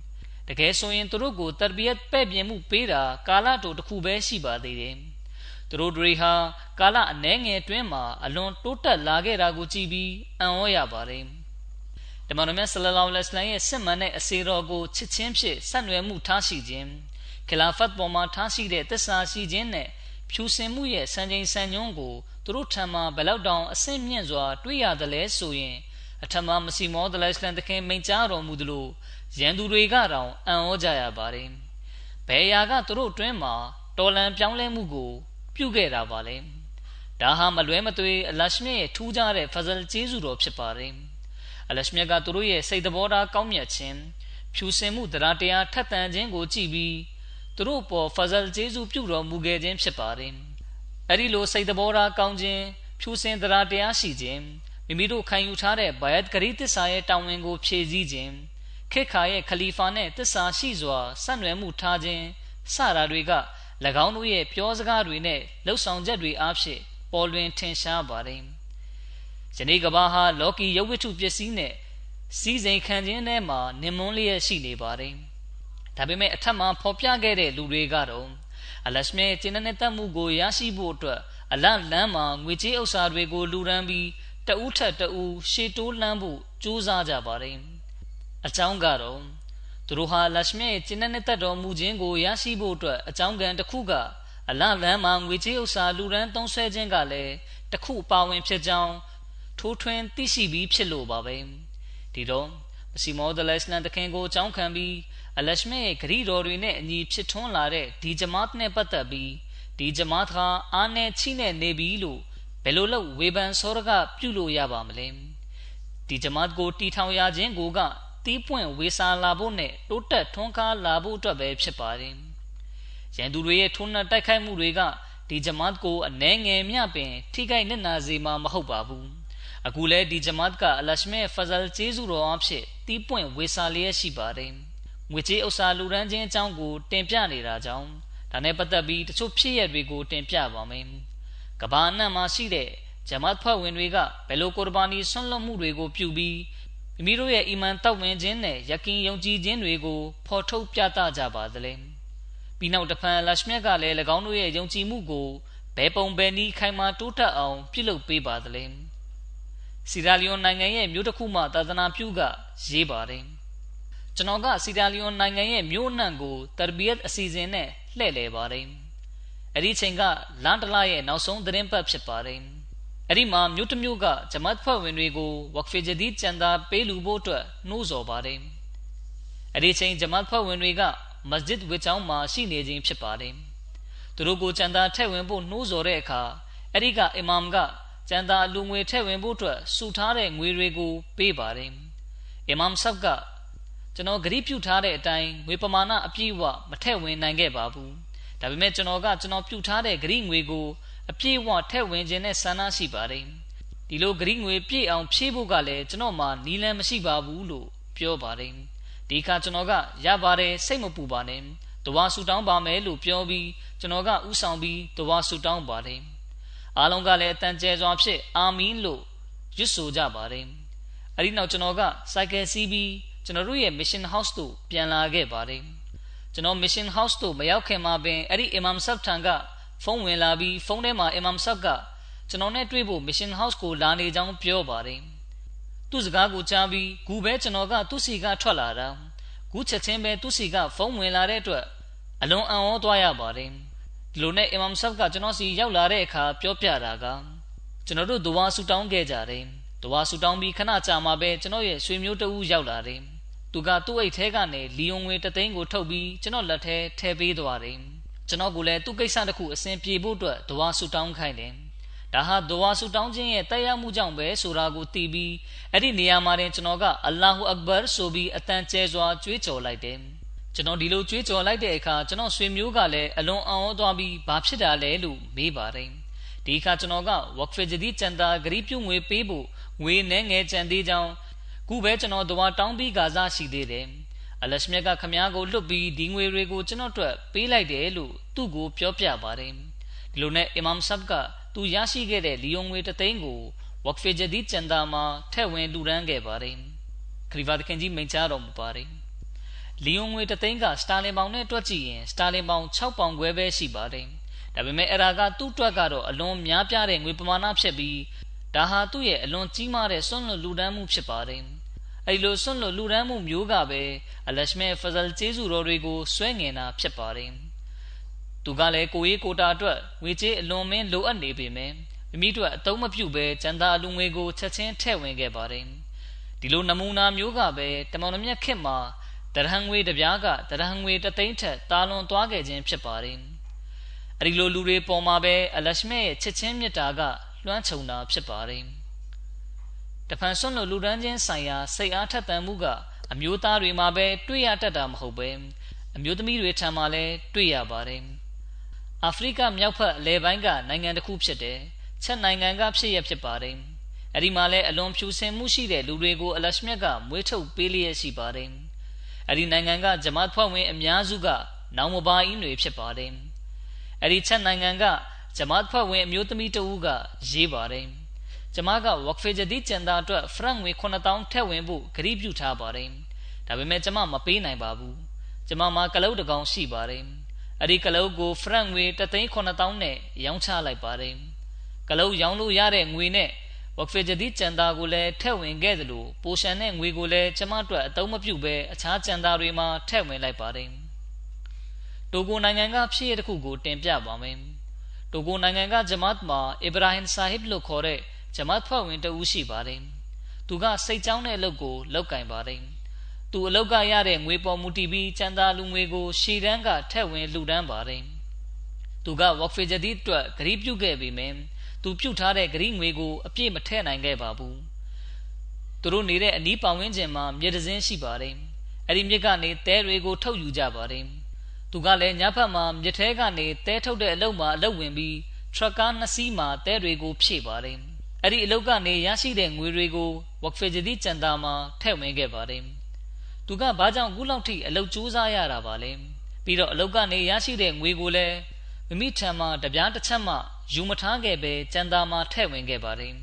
[0.49, 4.95] တကယ်ဆိုရင်သူတို့ကိုတရဘီယတ်ပဲ့ပြင်မှုပေးတာကာလတိုတစ်ခုပဲရှိပါသေးတယ်။
[5.69, 6.33] သူတို့တွေဟာ
[6.79, 11.23] ကာလအနှဲငယ်တွင်းမှာအလွန်တိုးတက်လာခဲ့တာကိုကြည့်ပြီးအံ့ဩရပါတယ်။
[12.27, 16.89] တမန်တော်မြတ်ဆလလောလ္လဟ်အလိုင်းရဲ့စစ်မှန်တဲ့အစီတော်ကိုချစ်ချင်းဖြင့်ဆက်နွယ်မှုထားရှိခြင်း
[17.49, 19.87] ခလာဖတ်ပေါ်မှာထားရှိတဲ့သစ္စာရှိခြင်းနဲ့
[20.31, 25.75] ဖြူစင်မှုရဲ့စံချိန်စံညွှန်းကိုသူတို့ထံမှဘယ်လောက်တောင်အဆင့်မြင့်စွာတွေ့ရတယ်လဲဆိုရင်
[26.23, 28.85] အထမမစီမောဒလိုင်စလန်တခင်မိန့်ကြားတော်မူသလို
[29.39, 31.49] ရန်သူတွေကတောင်အံ့ဩကြရပါတယ်။
[32.27, 33.55] ဘယ်ရာကသူတို့အတွင်းမှာ
[33.97, 35.11] တော်လန်ပြောင်းလဲမှုကို
[35.55, 36.37] ပြုခဲ့တာပါလေ
[37.21, 40.93] ဒါဟာမလွဲမသွေအလရှမြရဲ့ထူးခြားတဲ့ဖဇလ်ကျေးဇူးတော်ဖြစ်ပါတယ်
[41.69, 43.97] အလရှမြကသူတို့ရဲ့စိတ်သဘောထားကောင်းမြတ်ခြင်း
[44.55, 46.97] ဖြူစင်မှုတရားတရားထက်သန်ခြင်းကိုကြည့်ပြီး
[47.55, 50.33] သူတို့ပေါ်ဖဇလ်ကျေးဇူးပြုတော်မူခဲ့ခြင်းဖြစ်ပါတယ်
[51.07, 52.63] အဲ့ဒီလိုစိတ်သဘောထားကောင်းခြင်း
[53.01, 54.43] ဖြူစင်တရားတရားရှိခြင်း
[54.91, 58.33] မိမိတို့ခံယူထားတဲ့ဘယတ်ဂရီတစ္ဆာရဲ့တာဝန်ကို ဖြည့်ဆည်းခြင်း
[58.91, 62.25] ခေခါရဲ့ခလီဖာနဲ့တစ္ဆာရှိစွာဆက်နွယ်မှုထားခြင်း
[62.73, 63.31] စတာတွေက၎
[64.05, 66.81] င်းတို့ရဲ့ပြောစကားတွေနဲ့လှုပ်ဆောင်ချက်တွေအားဖြင့်
[67.11, 68.41] ပေါ်လွင်ထင်ရှားပါတယ်
[69.57, 71.73] ယနေ့ကဘာဟာလောကီရုပ်ဝတ္ထုပစ္စည်းနဲ့
[72.39, 75.15] စီစဉ်ခံခြင်းထဲမှာနင်မွန်းလျက်ရှိနေပါတယ်
[75.97, 78.27] ဒါပေမဲ့အထက်မှာဖော်ပြခဲ့တဲ့လူတွေကတော့
[78.85, 81.19] အလရှမေကျင်းတဲ့တတ်မှုကိုရရှိဖို့အတွက်
[81.53, 84.07] အလလမ်းမှာငွေကြေးဥစ္စာတွေကိုလူရန်ပြီး
[84.49, 87.57] တဦးထက်တဦးရှေ့တိုးလှမ်းဖို့ကြိုးစားကြပါတယ်
[88.47, 89.21] အကြောင်းကတော့
[89.87, 93.93] သူတို့ဟာလရှမေကျင်းတဲ့တတ်တော်မူခြင်းကိုရရှိဖို့အတွက်အကြောင်းကံတစ်ခုက
[94.49, 97.33] အလလမ်းမှာငွေကြေးဥစ္စာလူရန်သုံးဆွဲခြင်းကလည်း
[97.71, 98.93] တစ်ခုပါဝင်ဖြစ်ကြောင်း
[99.59, 101.37] ထိုးထွင်းသိရှိပြီးဖြစ်လို့ပါပဲ
[102.13, 102.47] ဒီတော့
[102.93, 104.95] မစီမောဒလစ်လန်တခင်ကိုအကြောင်းခံပြီး
[105.37, 109.31] အလရှမေရဲ့ဂရီတော်တွေနဲ့အညီဖြစ်ထွန်းလာတဲ့ဒီဂျမတ်နဲ့ပတ်သက်ပြီး
[109.79, 110.35] ဒီဂျမတ်က
[110.73, 112.21] အားနဲ့ချိနဲ့နေပြီလို့
[112.63, 115.07] ဘယ်လိုလုပ်ဝေဖန်စောရကပြုလို့ရပါမလဲ
[116.07, 117.79] ဒီဂျမတ်ကိုတီထောင်ရခြင်းကိုက
[118.25, 122.15] တီးပွင့်ဝေစာလာဖို့နဲ့တိုးတက်ထွန်းကားလာဖို့အတွက်ပဲဖြစ်ပါတယ်
[123.17, 124.81] ရန်သူတွေရဲ့ထုံးနှံတိုက်ခိုက်မှုတွေက
[125.29, 129.07] ဒီဂျမတ်ကိုအနှဲငယ်မြပင် ထိခိုက်နစ်နာစေမှာမဟုတ်ပါဘူး
[129.67, 134.51] အခုလဲဒီဂျမတ်ကအလရှမေဖဇလ်ကျေးဇူးတော်အဖြစ်တီးပွင့်ဝေစာလျက်ရှိပါတယ်
[135.11, 137.87] ငွေကြေးဥစ္စာလူရန်ချင်းအကြောင်းကိုတင်ပြနေတာကြောင့်
[138.31, 140.85] ဒါနဲ့ပတ်သက်ပြီးတချို့ဖြစ်ရပ်တွေကိုတင်ပြပါမယ်
[141.61, 142.69] ကဘာအနှံ့မှာရှိတဲ့
[143.09, 143.97] ဂျမတ်ဖွဲ့ဝင်တွေက
[144.27, 146.37] ဘယ်လိုကုရ်ဘာနီဆွန့်လွတ်မှုတွေကိုပြုပြီး
[146.95, 151.73] မိမိတို့ရဲ့အီမန်တောက်ဝင်ခြင်းနဲ့ယကင်ယုံကြည်ခြင်းတွေကိုဖော်ထုတ်ပြသကြပါသလဲ
[152.59, 155.27] ပြီးနောက်တဖန်လရှမြတ်ကလည်း၎င်းတို့ရဲ့ယုံကြည်မှုကို
[155.75, 158.63] ဘယ်ပုံဘယ်နည်းခိုင်မာတိုးတက်အောင်ပြုလုပ်ပေးပါသလဲ
[159.89, 162.21] စီရာလီယွန်နိုင်ငံရဲ့မြို့တစ်ခုမှသာသနာပြုက
[162.69, 163.23] ရေးပါတယ်
[164.15, 168.65] ကျွန်တော်ကစီရာလီယွန်နိုင်ငံရဲ့မြို့နှံ့ကိုတရဘီယတ်အစီအစဉ်နဲ့လှည့်လည်ပါတယ်
[169.59, 170.03] အဲ့ဒီချိန်က
[170.43, 172.39] လန်တလာရဲ့နောက်ဆုံးသတင်းပတ်ဖြစ်ပါတယ်
[173.09, 178.39] အဲ့ဒီမှာမြို့တစ်မြို့ကဂျမတ်ဖွဲ့ဝင်တွေကိုဝက်ဖီဂျဒီကျန်တာပေးလူဖို့အတွက်နှိုးဆော်ပါတယ်
[179.53, 180.81] အဲ့ဒီချိန်ဂျမတ်ဖွဲ့ဝင်တွေက
[181.29, 183.33] မစဂျစ်ဝစ်ချောင်းမှာရှိနေခြင်းဖြစ်ပါတယ်
[184.15, 186.21] သူတို့ကိုကျန်တာထည့်ဝင်ဖို့နှိုးဆော်တဲ့အခါ
[186.73, 187.57] အဲ့ဒီကအီမမ်က
[188.09, 191.71] ကျန်တာလူငွေထည့်ဝင်ဖို့အတွက်စုထားတဲ့ငွေတွေကိုပေးပါတယ်
[192.47, 193.05] အီမမ်ဆပ်က
[193.95, 197.93] ကျွန်တော်ဂရိပြုထားတဲ့အတိုင်းငွေပမာဏအပြည့်အဝမထည့်ဝင်နိုင်ခဲ့ပါဘူး
[198.41, 200.67] ဒါပေမဲ့ကျွန်တော်ကကျွန်တော်ပြုထားတဲ့ဂရိငွေကို
[201.11, 203.25] အပြည့်အဝထည့်ဝင်ခြင်းနဲ့ဆန္ဒရှိပါတယ်
[203.89, 208.53] ဒီလိုဂရိငွေပြည့်အောင်ဖြည့်ဖို့ကလည်းကျွန်တော်မှနီးလန်းမရှိပါဘူးလို့ပြောပါတယ်
[209.09, 209.73] ဒီခါကျွန်တော်က
[210.05, 211.41] ရပါတယ်စိတ်မပူပါနဲ့
[211.85, 213.47] တဝါဆူတောင်းပါမယ်လို့ပြောပြီး
[213.79, 216.01] ကျွန်တော်ကဥဆောင်ပြီးတဝါဆူတောင်းပါတယ်
[216.77, 219.01] အားလုံးကလည်းအတန်ကျဲစွာဖြင့်အာမင်လို့
[219.57, 220.45] ရွတ်ဆိုကြပါတယ်
[221.15, 221.81] အဲ့ဒီနောက်ကျွန်တော်က
[222.13, 222.91] စိုက်ကယ်စီးပြီး
[223.25, 225.63] ကျွန်တော်တို့ရဲ့ mission house သို့ပြန်လာခဲ့ပါတယ်
[226.33, 229.27] ကျွန်တော် mission house သို့မရောက်ခင်မှာပင်အဲ့ဒီ imam sab ထံက
[229.83, 231.67] ဖုန်းဝင်လာပြီးဖုန်းထဲမှာ imam sab က
[232.29, 235.01] ကျွန်တော်နဲ့တွေ့ဖို့ mission house ကိုလာနေကြောင်းပြောပါတယ်
[235.89, 238.87] သူ့စကားကိုကြားပြီးဂူပဲကျွန်တော်ကသူ့စီကထွက်လာတာ
[239.51, 241.65] ဂူချက်ချင်းပဲသူ့စီကဖုန်းဝင်လာတဲ့အတွက်
[242.21, 243.49] အလွန်အံ့ဩသွားရပါတယ်
[244.13, 247.05] ဒီလိုနဲ့အီမမ်ဆပ်ကကျွန်တော်စီရောက်လာတဲ့အခါပြောပြတာက
[247.85, 249.43] ကျွန်တော်တို့ဒဝါဆူတောင်းခဲ့ကြတယ်
[249.83, 253.01] ဒဝါဆူတောင်းပြီးခဏကြာမှပဲကျွန်တော်ရဲ့ရွှေမျိုးတအူးရောက်လာတယ်
[253.53, 257.77] သူကသူ့အိတ်ထဲကနေလီယွန်ငွေတသိန်းကိုထုတ်ပြီးကျွန်တော်လက်ထဲထည့်ပေးသွားတယ်
[258.29, 261.53] ကျွန်တော်ကလည်းသူ့ကိစ္စတစ်ခုအဆင်ပြေဖို့အတွက်ဒဝါဆူတောင်းခိုင်းတယ်
[262.13, 265.33] ဒါဟာဒဝါဆူတောင်းခြင်းရဲ့တရားမှုကြောင့်ပဲဆိုတာကိုသိပြီး
[265.73, 269.97] အဲ့ဒီနေရာမှာတင်ကျွန်တော်ကအလ္လာဟူအက်ဘာဆိုပြီးအတန်ကျဲစွာကြွေးကြော်လိုက်တယ်
[270.55, 275.89] ကျွန်တော်ဒီလိုကြွေးကြော်လိုက်တဲ့အခါကျွန်တော်ဆွေမျိုးကလည်းအလွန်အံ့ဩသွားပြီးဘာဖြစ်တာလဲလို့မေးပါတယ်
[276.45, 279.45] ဒီအခါကျွန်တော်ကဝက်ဖရဂျဒီကျန်တာဂရီပြုတ်ငွေပေးဖို့
[279.83, 281.11] ငွေနဲ့ငယ်ကြံသေးကြောင်း
[281.71, 283.87] ခုပဲကျွန်တော်သွားတောင်းပြီးဂါဇာရှိသေးတယ်
[284.43, 289.51] အလရှမြတ်ကခမားကိုလွတ်ပြီးဒီငွေတွေကိုကျွန်တော်အတွက်ပေးလိုက်တယ်လို့သူ့ကိုပြောပြပါတယ်
[290.11, 291.13] ဒီလိုနဲ့အီမမ်ဆပ်က
[291.53, 293.39] သူရရှိခဲ့တဲ့လီယွန်ငွေတသိန်းကို
[293.85, 295.03] ဝက်ဖရဂျဒီကျန်တာမှာ
[295.33, 296.55] ထည့်ဝင်လူရန်ခဲ့ပါတယ်
[297.31, 298.89] ခရီးဗာတခင်ကြီးမိန့်ကြားတော်မူပါတယ်
[299.85, 304.07] လီယွန်ငွေတသိန်းကစတာလင်ပေါင်နဲ့တွက်ကြည့်ရင်စတာလင်ပေါင်6ပေါင်ခွဲပဲရှိပါတယ်။
[304.55, 307.99] ဒါပေမဲ့အဲ့ဒါကသူ့တွက်ကတော့အလွန်များပြားတဲ့ငွေပမာဏဖြစ်ပြီး
[308.55, 311.43] ဒါဟာသူ့ရဲ့အလွန်ကြီးမားတဲ့ဆွန့်လွတ်လူဒန်းမှုဖြစ်ပါတယ်။
[312.09, 313.81] အဲ့လိုဆွန့်လွတ်လူဒန်းမှုမျိုးကပဲ
[314.27, 317.31] အလရှမဲဖဇလ်ကျေးဇူးတော်တွေကိုဆွဲငင်တာဖြစ်ပါတယ်။
[318.43, 321.71] သူကလည်းကိုရေးကိုတာအတွက်ငွေကြေးအလွန်မင်းလိုအပ်နေပေမဲ့
[322.11, 325.65] မိမိတို့အတုံးမပြုတ်ပဲကျန်တာအလူငွေကိုချက်ချင်းထည့်ဝင်ခဲ့ပါတယ်။
[326.41, 328.77] ဒီလိုနမူနာမျိုးကပဲတမောင်နှမြက်ခေတ်မှာ
[329.35, 333.17] တရဟံငွေတပြားကတရဟံငွေတသိန်းထက်တာလွန်သွားခဲ့ခြင်းဖြစ်ပါတယ်။
[334.19, 337.01] အဲဒီလိုလူတွေပေါ်မှာပဲအလရှမဲရဲ့ချစ်ချင်းမြတ်တာက
[337.45, 338.65] လွှမ်းခြုံတာဖြစ်ပါတယ်။
[340.09, 342.65] တဖန်ဆွန့်လို့လူဒန်းချင်းဆိုင်ရာစိတ်အားထက်သန်မှုက
[343.11, 345.29] အမျိုးသားတွေမှာပဲတွေ့ရတတ်တာမဟုတ်ပဲ
[345.95, 348.03] အမျိုးသမီးတွေထံမှာလည်းတွေ့ရပါတယ်။
[349.05, 351.59] အာဖရိကမြောက်ဘက်အလယ်ပိုင်းကနိုင်ငံတစ်ခုဖြစ်တယ်။
[352.03, 353.55] ချက်နိုင်ငံကဖြစ်ရဖြစ်ပါတယ်။
[354.15, 358.49] အဲဒီမှာလည်းအလွန်ဖြူစင်မှုရှိတဲ့လူတွေကိုအလရှမြတ်ကမွေးထုတ်ပေးလျက်ရှိပါတယ်။
[359.27, 361.27] အဲ့ဒီနိုင်ငံကဂျမတ်ဖွဲ့ဝင်အများစုက
[361.77, 363.11] နောင်မဘာအင်းတွေဖြစ်ပါတယ်
[364.01, 364.83] အဲ့ဒီချက်နိုင်ငံက
[365.37, 366.87] ဂျမတ်ဖွဲ့ဝင်အမျိုးသမီးတဦးက
[367.29, 367.87] ရေးပါတယ်
[368.55, 372.89] ကျမကဝက်ဖေဂျဒီကျန်တာအတွက်ဖရန့်ငွေ9000ထည့်ဝင်ဖို့ဂရုပြုထားပါတယ်
[373.47, 374.97] ဒါပေမဲ့ကျမမပေးနိုင်ပါဘူး
[375.47, 377.03] ကျမမှာကလုတ်တကောင်ရှိပါတယ်
[377.61, 381.15] အဲ့ဒီကလုတ်ကိုဖရန့်ငွေ3,9000နဲ့ရောင်းချလိုက်ပါတယ်
[381.89, 383.29] ကလုတ်ရောင်းလို့ရတဲ့ငွေနဲ့
[383.77, 390.69] ဝက်ဖေဂျဒီကျန်တာကိုလည်းထည့်ဝင်ခဲ့သလိုပိုရှန်တဲ့ငွေကိုလည်းကျမအတွက်အသုံးမပြုဘဲအခြားကျန်တာတွေမှာထည့်ဝင်လိုက်ပါတယ်
[392.11, 394.37] တိုဂိုနိုင်ငံကဖြစ်ရတဲ့ခုကိုတင်ပြပါမယ်
[395.11, 397.99] တိုဂိုနိုင်ငံကဂျမတ်မှာအီဗရာဟင်ဆာဟစ်လို့ခေါ်တဲ့
[398.35, 399.81] ဂျမတ်ဖွဲ့ဝင်တဦးရှိပါတယ်
[400.47, 402.61] သူကစိတ်ကြောင်းတဲ့အလုပ်ကိုလုပ်ကင်ပါတယ်
[403.31, 408.03] သူအလုပ်ကရတဲ့ငွေပေါ်မူတည်ပြီးကျန်တာလူငွေကိုရှီတန်းကထက်ဝင်လှူဒန်းပါတယ်
[409.05, 411.35] သူကဝက်ဖေဂျဒီအတွက်ဂရီးပြုတ်ခဲ့ပေမယ့်
[411.83, 414.57] သူပြုတ်ထားတဲ့ဂရီးငွေကိုအပြည့်မထည့်နိုင်ခဲ့ပါဘူး
[415.81, 418.35] သူတို့နေတဲ့အနီးပတ်ဝန်းကျင်မှာမြေတစင်းရှိပါတယ်
[418.87, 421.05] အဲ့ဒီမြစ်ကနေတဲတွေကိုထုတ်ယူကြပါတယ်
[421.71, 425.17] သူကလည်းညဘက်မှာမြစ်ထဲကနေတဲထုတ်တဲ့အလုပ်မှာအလုပ်ဝင်ပြီး
[425.55, 427.79] ထရက်ကားနှစ်စီးမှာတဲတွေကိုဖြည့်ပါတယ်
[428.23, 430.11] အဲ့ဒီအလုပ်ကနေရရှိတဲ့ငွေတွေကို
[430.43, 432.63] ဝက်ဖေဂျဒီကျန်တာမှာထည့်ဝင်ခဲ့ပါတယ်
[433.47, 435.91] သူကဘာကြောင့်ခုလောက်ထိအလုပ်ကြိုးစားရတာပါလဲ
[436.45, 438.35] ပြီးတော့အလုပ်ကနေရရှိတဲ့ငွေကိုလည်း
[438.87, 440.35] မိမိထံမှာတပြားတစ်ချက်မှ
[440.73, 443.13] ယူမထားခဲ့ပဲကျန်တာမှာထည့်ဝင်ခဲ့ပါတယ်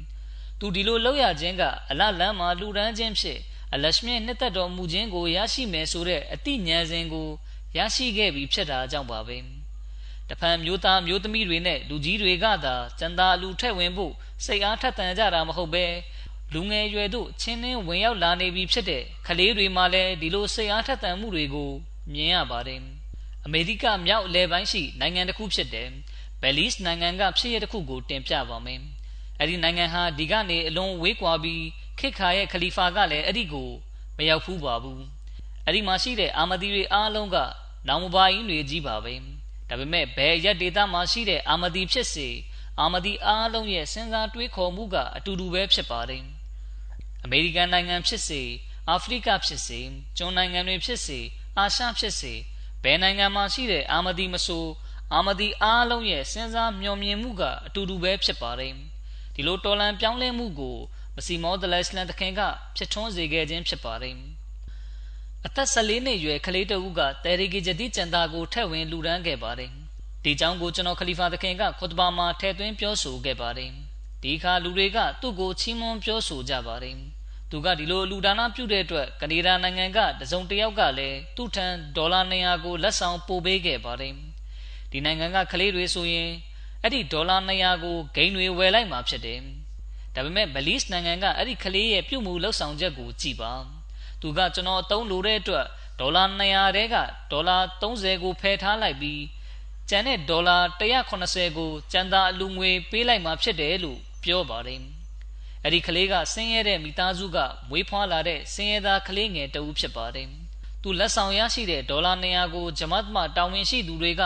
[0.58, 3.38] သူဒီလိုလုပ်ရခြင်းကအလလန်းမှာလူရန်ခြင်းဖြစ်
[3.74, 7.28] အလရှမြင့်နှစ်သက်တော်မူခြင်းကိုရရှိမယ်ဆိုတဲ့အတိညာစဉ်ကို
[7.76, 9.36] ရရှိခဲ့ပြီးဖြစ်တာကြောင့်ပါပဲ
[10.30, 14.12] တဖန်မျိုးသားမျိုးသမီးတွေနဲ့လူကြီးတွေကသာကျန်တာလူထက်ဝင်ဖို့
[14.44, 15.84] စိတ်အားထက်သန်ကြတာမဟုတ်ပဲ
[16.54, 21.70] လူငယ်ရွယ်တို့ချင်းနှင်းဝင်ရောက်လာနေပြီဖြစ်တဲ့ကလေးတွေမှလည်းဒီလိုစိတ်အားထက်သန်မှုတွေကို
[22.12, 22.80] မြင်ရပါတယ်
[23.44, 25.88] အမေရိကမြောက်အလယ်ပိုင်းရှိနိုင်ငံတစ်ခုဖြစ်တဲ့
[26.42, 28.80] ဘယ်လီစ်နိုင်ငံကဖြစ်ရတစ်ခုကိုတင်ပြပါမယ်
[29.38, 31.64] အဲ့ဒီနိုင်ငံဟာဒီကနေအလွန်ဝေးကွာပြီး
[31.98, 33.70] ခေတ်ခါရဲ့ခလီဖာကလည်းအဲ့ဒီကို
[34.16, 35.02] မရောက်ဖူးပါဘူး
[35.64, 37.36] အဲ့ဒီမှာရှိတဲ့အာမဒီတွေအားလုံးက
[37.88, 39.14] နောင်မပါရင်တွေကြီးပါပဲ
[39.68, 42.28] ဒါပေမဲ့ဘယ်ရက်ဒေတာမှာရှိတဲ့အာမဒီဖြစ်စေ
[42.80, 46.24] အာမဒီအားလုံးရဲ့စဉ်းစားတွေးခေါ်မှုကအတူတူပဲဖြစ်ပါတယ်
[47.24, 48.42] အမေရိကန်နိုင်ငံဖြစ်စေ
[48.88, 49.80] အာဖရိကဖြစ်စေ
[50.16, 51.20] ကျွန်းနိုင်ငံတွေဖြစ်စေ
[51.58, 52.34] အာရှဖြစ်စေ
[52.82, 54.66] ဘယ်နိုင်ငံမှာရှိတဲ့အာမဒီမဆို
[55.14, 58.72] အာမဒီအားလုံးရဲ့စဉ်းစားမျှော်မြင်မှုကအတူတူပဲဖြစ်ပါတယ်
[59.34, 60.76] ဒီလိုတော်လန်ပြောင်းလဲမှုကို
[61.16, 62.40] မစီမောဒလစ်လန်တခင်က
[62.76, 64.16] ဖြစ်ထွန်းစေခဲ့ခြင်းဖြစ်ပါတယ်
[65.46, 69.70] အသက်14နှစ်အရွယ် ကလေးတဦးကတဲရီဂီဂျဒီကျန်တာကိုထက်ဝင်လူရန်ခဲ့ပါတယ်
[70.24, 73.70] ဒီကြောင့်ကို ကျွန်တော် ခလီဖာသခင်က ခွတ်ဘာမှာထဲသွင်း ပြောဆိုခဲ့ပါတယ်
[74.22, 76.96] ဒီခါ လူတွေက သူ့ကို ချီးမွမ်းပြောဆိုကြပါတယ်
[77.50, 84.14] သူက ဒီလိုလူဒါနပြုတဲ့အတွက် ကနေဒါနိုင်ငံက တစုံတစ်ယောက်ကလည်း သူ့ထံ ဒေါ်လာ200ကို လက်ဆောင်ပို့ပေးခဲ့ပါတယ်
[84.90, 86.30] ဒီနိုင်ငံက ကလေးတွေဆိုရင်
[86.82, 89.40] အဲ့ဒီ ဒေါ်လာ200ကို ဂိမ်းတွေ ဝယ်လိုက်မှာဖြစ်တယ်
[90.14, 93.54] ဒါပေမဲ့ဘလီစ်နိုင်ငံက အဲ့ဒီကလေးရဲ့ ပြုမှုလှုပ်ဆောင်ချက်ကို ကြည်ပါ
[94.20, 95.66] သူကကျွန်တော်အသုံးလိုတဲ့အတွက်
[96.00, 96.96] ဒေါ်လာ200တဲက
[97.30, 99.22] ဒေါ်လာ30ကိုဖယ်ထားလိုက်ပြီး
[99.88, 104.80] ကျန်တဲ့ဒေါ်လာ180ကိုကျန်တာအလူငွေပေးလိုက်မှဖြစ်တယ်လို့ပြောပါတယ်။
[105.64, 110.28] အဲ့ဒီကလေးကဆင်းရဲတဲ့မိသားစုကမွေးဖွားလာတဲ့ဆင်းရဲသားကလေးငယ်တဦးဖြစ်ပါတယ်။
[110.82, 114.22] သူလက်ဆောင်ရရှိတဲ့ဒေါ်လာ200ကိုဂျမတ်မှတာဝန်ရှိသူတွေက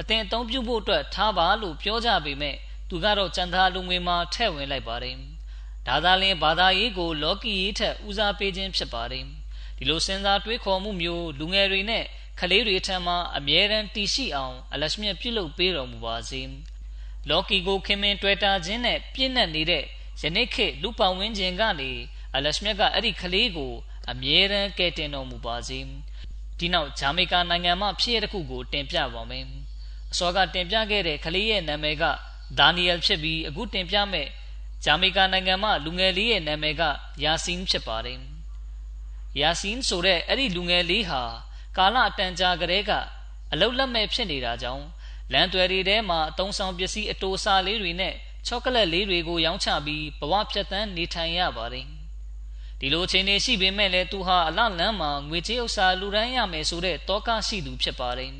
[0.00, 2.56] အတင်အသုံးပြုဖို့အတွက်ထားပါလို့ပြောကြပေမဲ့
[2.88, 5.16] သူကတော့ကျန်တာလူငွေမှာထည့်ဝင်လိုက်ပါတယ်။
[5.88, 9.24] ဒါသာလင်ဘာသာရေးကို လောကီရေးထက်ဦးစားပေးခြင်းဖြစ်ပါတယ်။
[9.78, 12.04] ဒီလိုစဉ်းစားတွေးခေါ်မှုမျိုးလူငယ်တွေနဲ့
[12.40, 16.42] ခလေးတွေထံမှအမြဲတမ်းတည်ရှိအောင်အလရှမြတ်ပြုလုပ်ပေးတော်မူပါစေ။
[17.28, 19.84] လော်ကီကိုခင်မင်တွေ့တာခြင်းနဲ့ပြည့်နှက်နေတဲ့
[20.22, 21.90] ယနေ့ခေတ်လူပောင်ဝင်းခြင်းကနေ
[22.34, 23.72] အလရှမြတ်ကအဲ့ဒီခလေးကို
[24.10, 25.78] အမြဲတမ်းကယ်တင်တော်မူပါစေ။
[26.58, 29.44] ဒီနောက်ဂျာမေကာနိုင်ငံမှဖြစ်ရတဲ့ခုကိုတင်ပြပါမယ်။
[30.12, 32.04] အစောကတင်ပြခဲ့တဲ့ခလေးရဲ့နာမည်က
[32.58, 34.28] ဒါနီယယ်ဖြစ်ပြီးအခုတင်ပြမဲ့
[34.84, 36.82] ဂျာမေကာနိုင်ငံမှလူငယ်လေးရဲ့နာမည်က
[37.24, 38.20] ယာဆင်းဖြစ်ပါတယ်။
[39.40, 41.22] ယာဆင်းဆိုတဲ့အဲ့ဒီလူငယ်လေးဟာ
[41.76, 42.90] ကာလအတန်ကြာကလေးက
[43.52, 44.84] အလုတ်လက်မဲ့ဖြစ်နေတာကြောင့်
[45.32, 48.14] လမ်းသွယ်တွေထဲမှာအတုံးဆောင်ပစ္စည်းအတိုးစားလေးတွေနဲ့
[48.46, 51.86] ချောကလက်လေးတွေကိုရောင်းချပြီးဘဝဖြတ်သန်းနေထိုင်ရပါတယ်
[52.80, 58.32] ဒီလိုအခြေအနေရှိပေမဲ့လည်းသူဟာအလလန်းမှာငွေကြေးဥစ္စာလူရန်ရမယ်ဆိုတဲ့တောကရှိသူဖြစ်ပါတယ်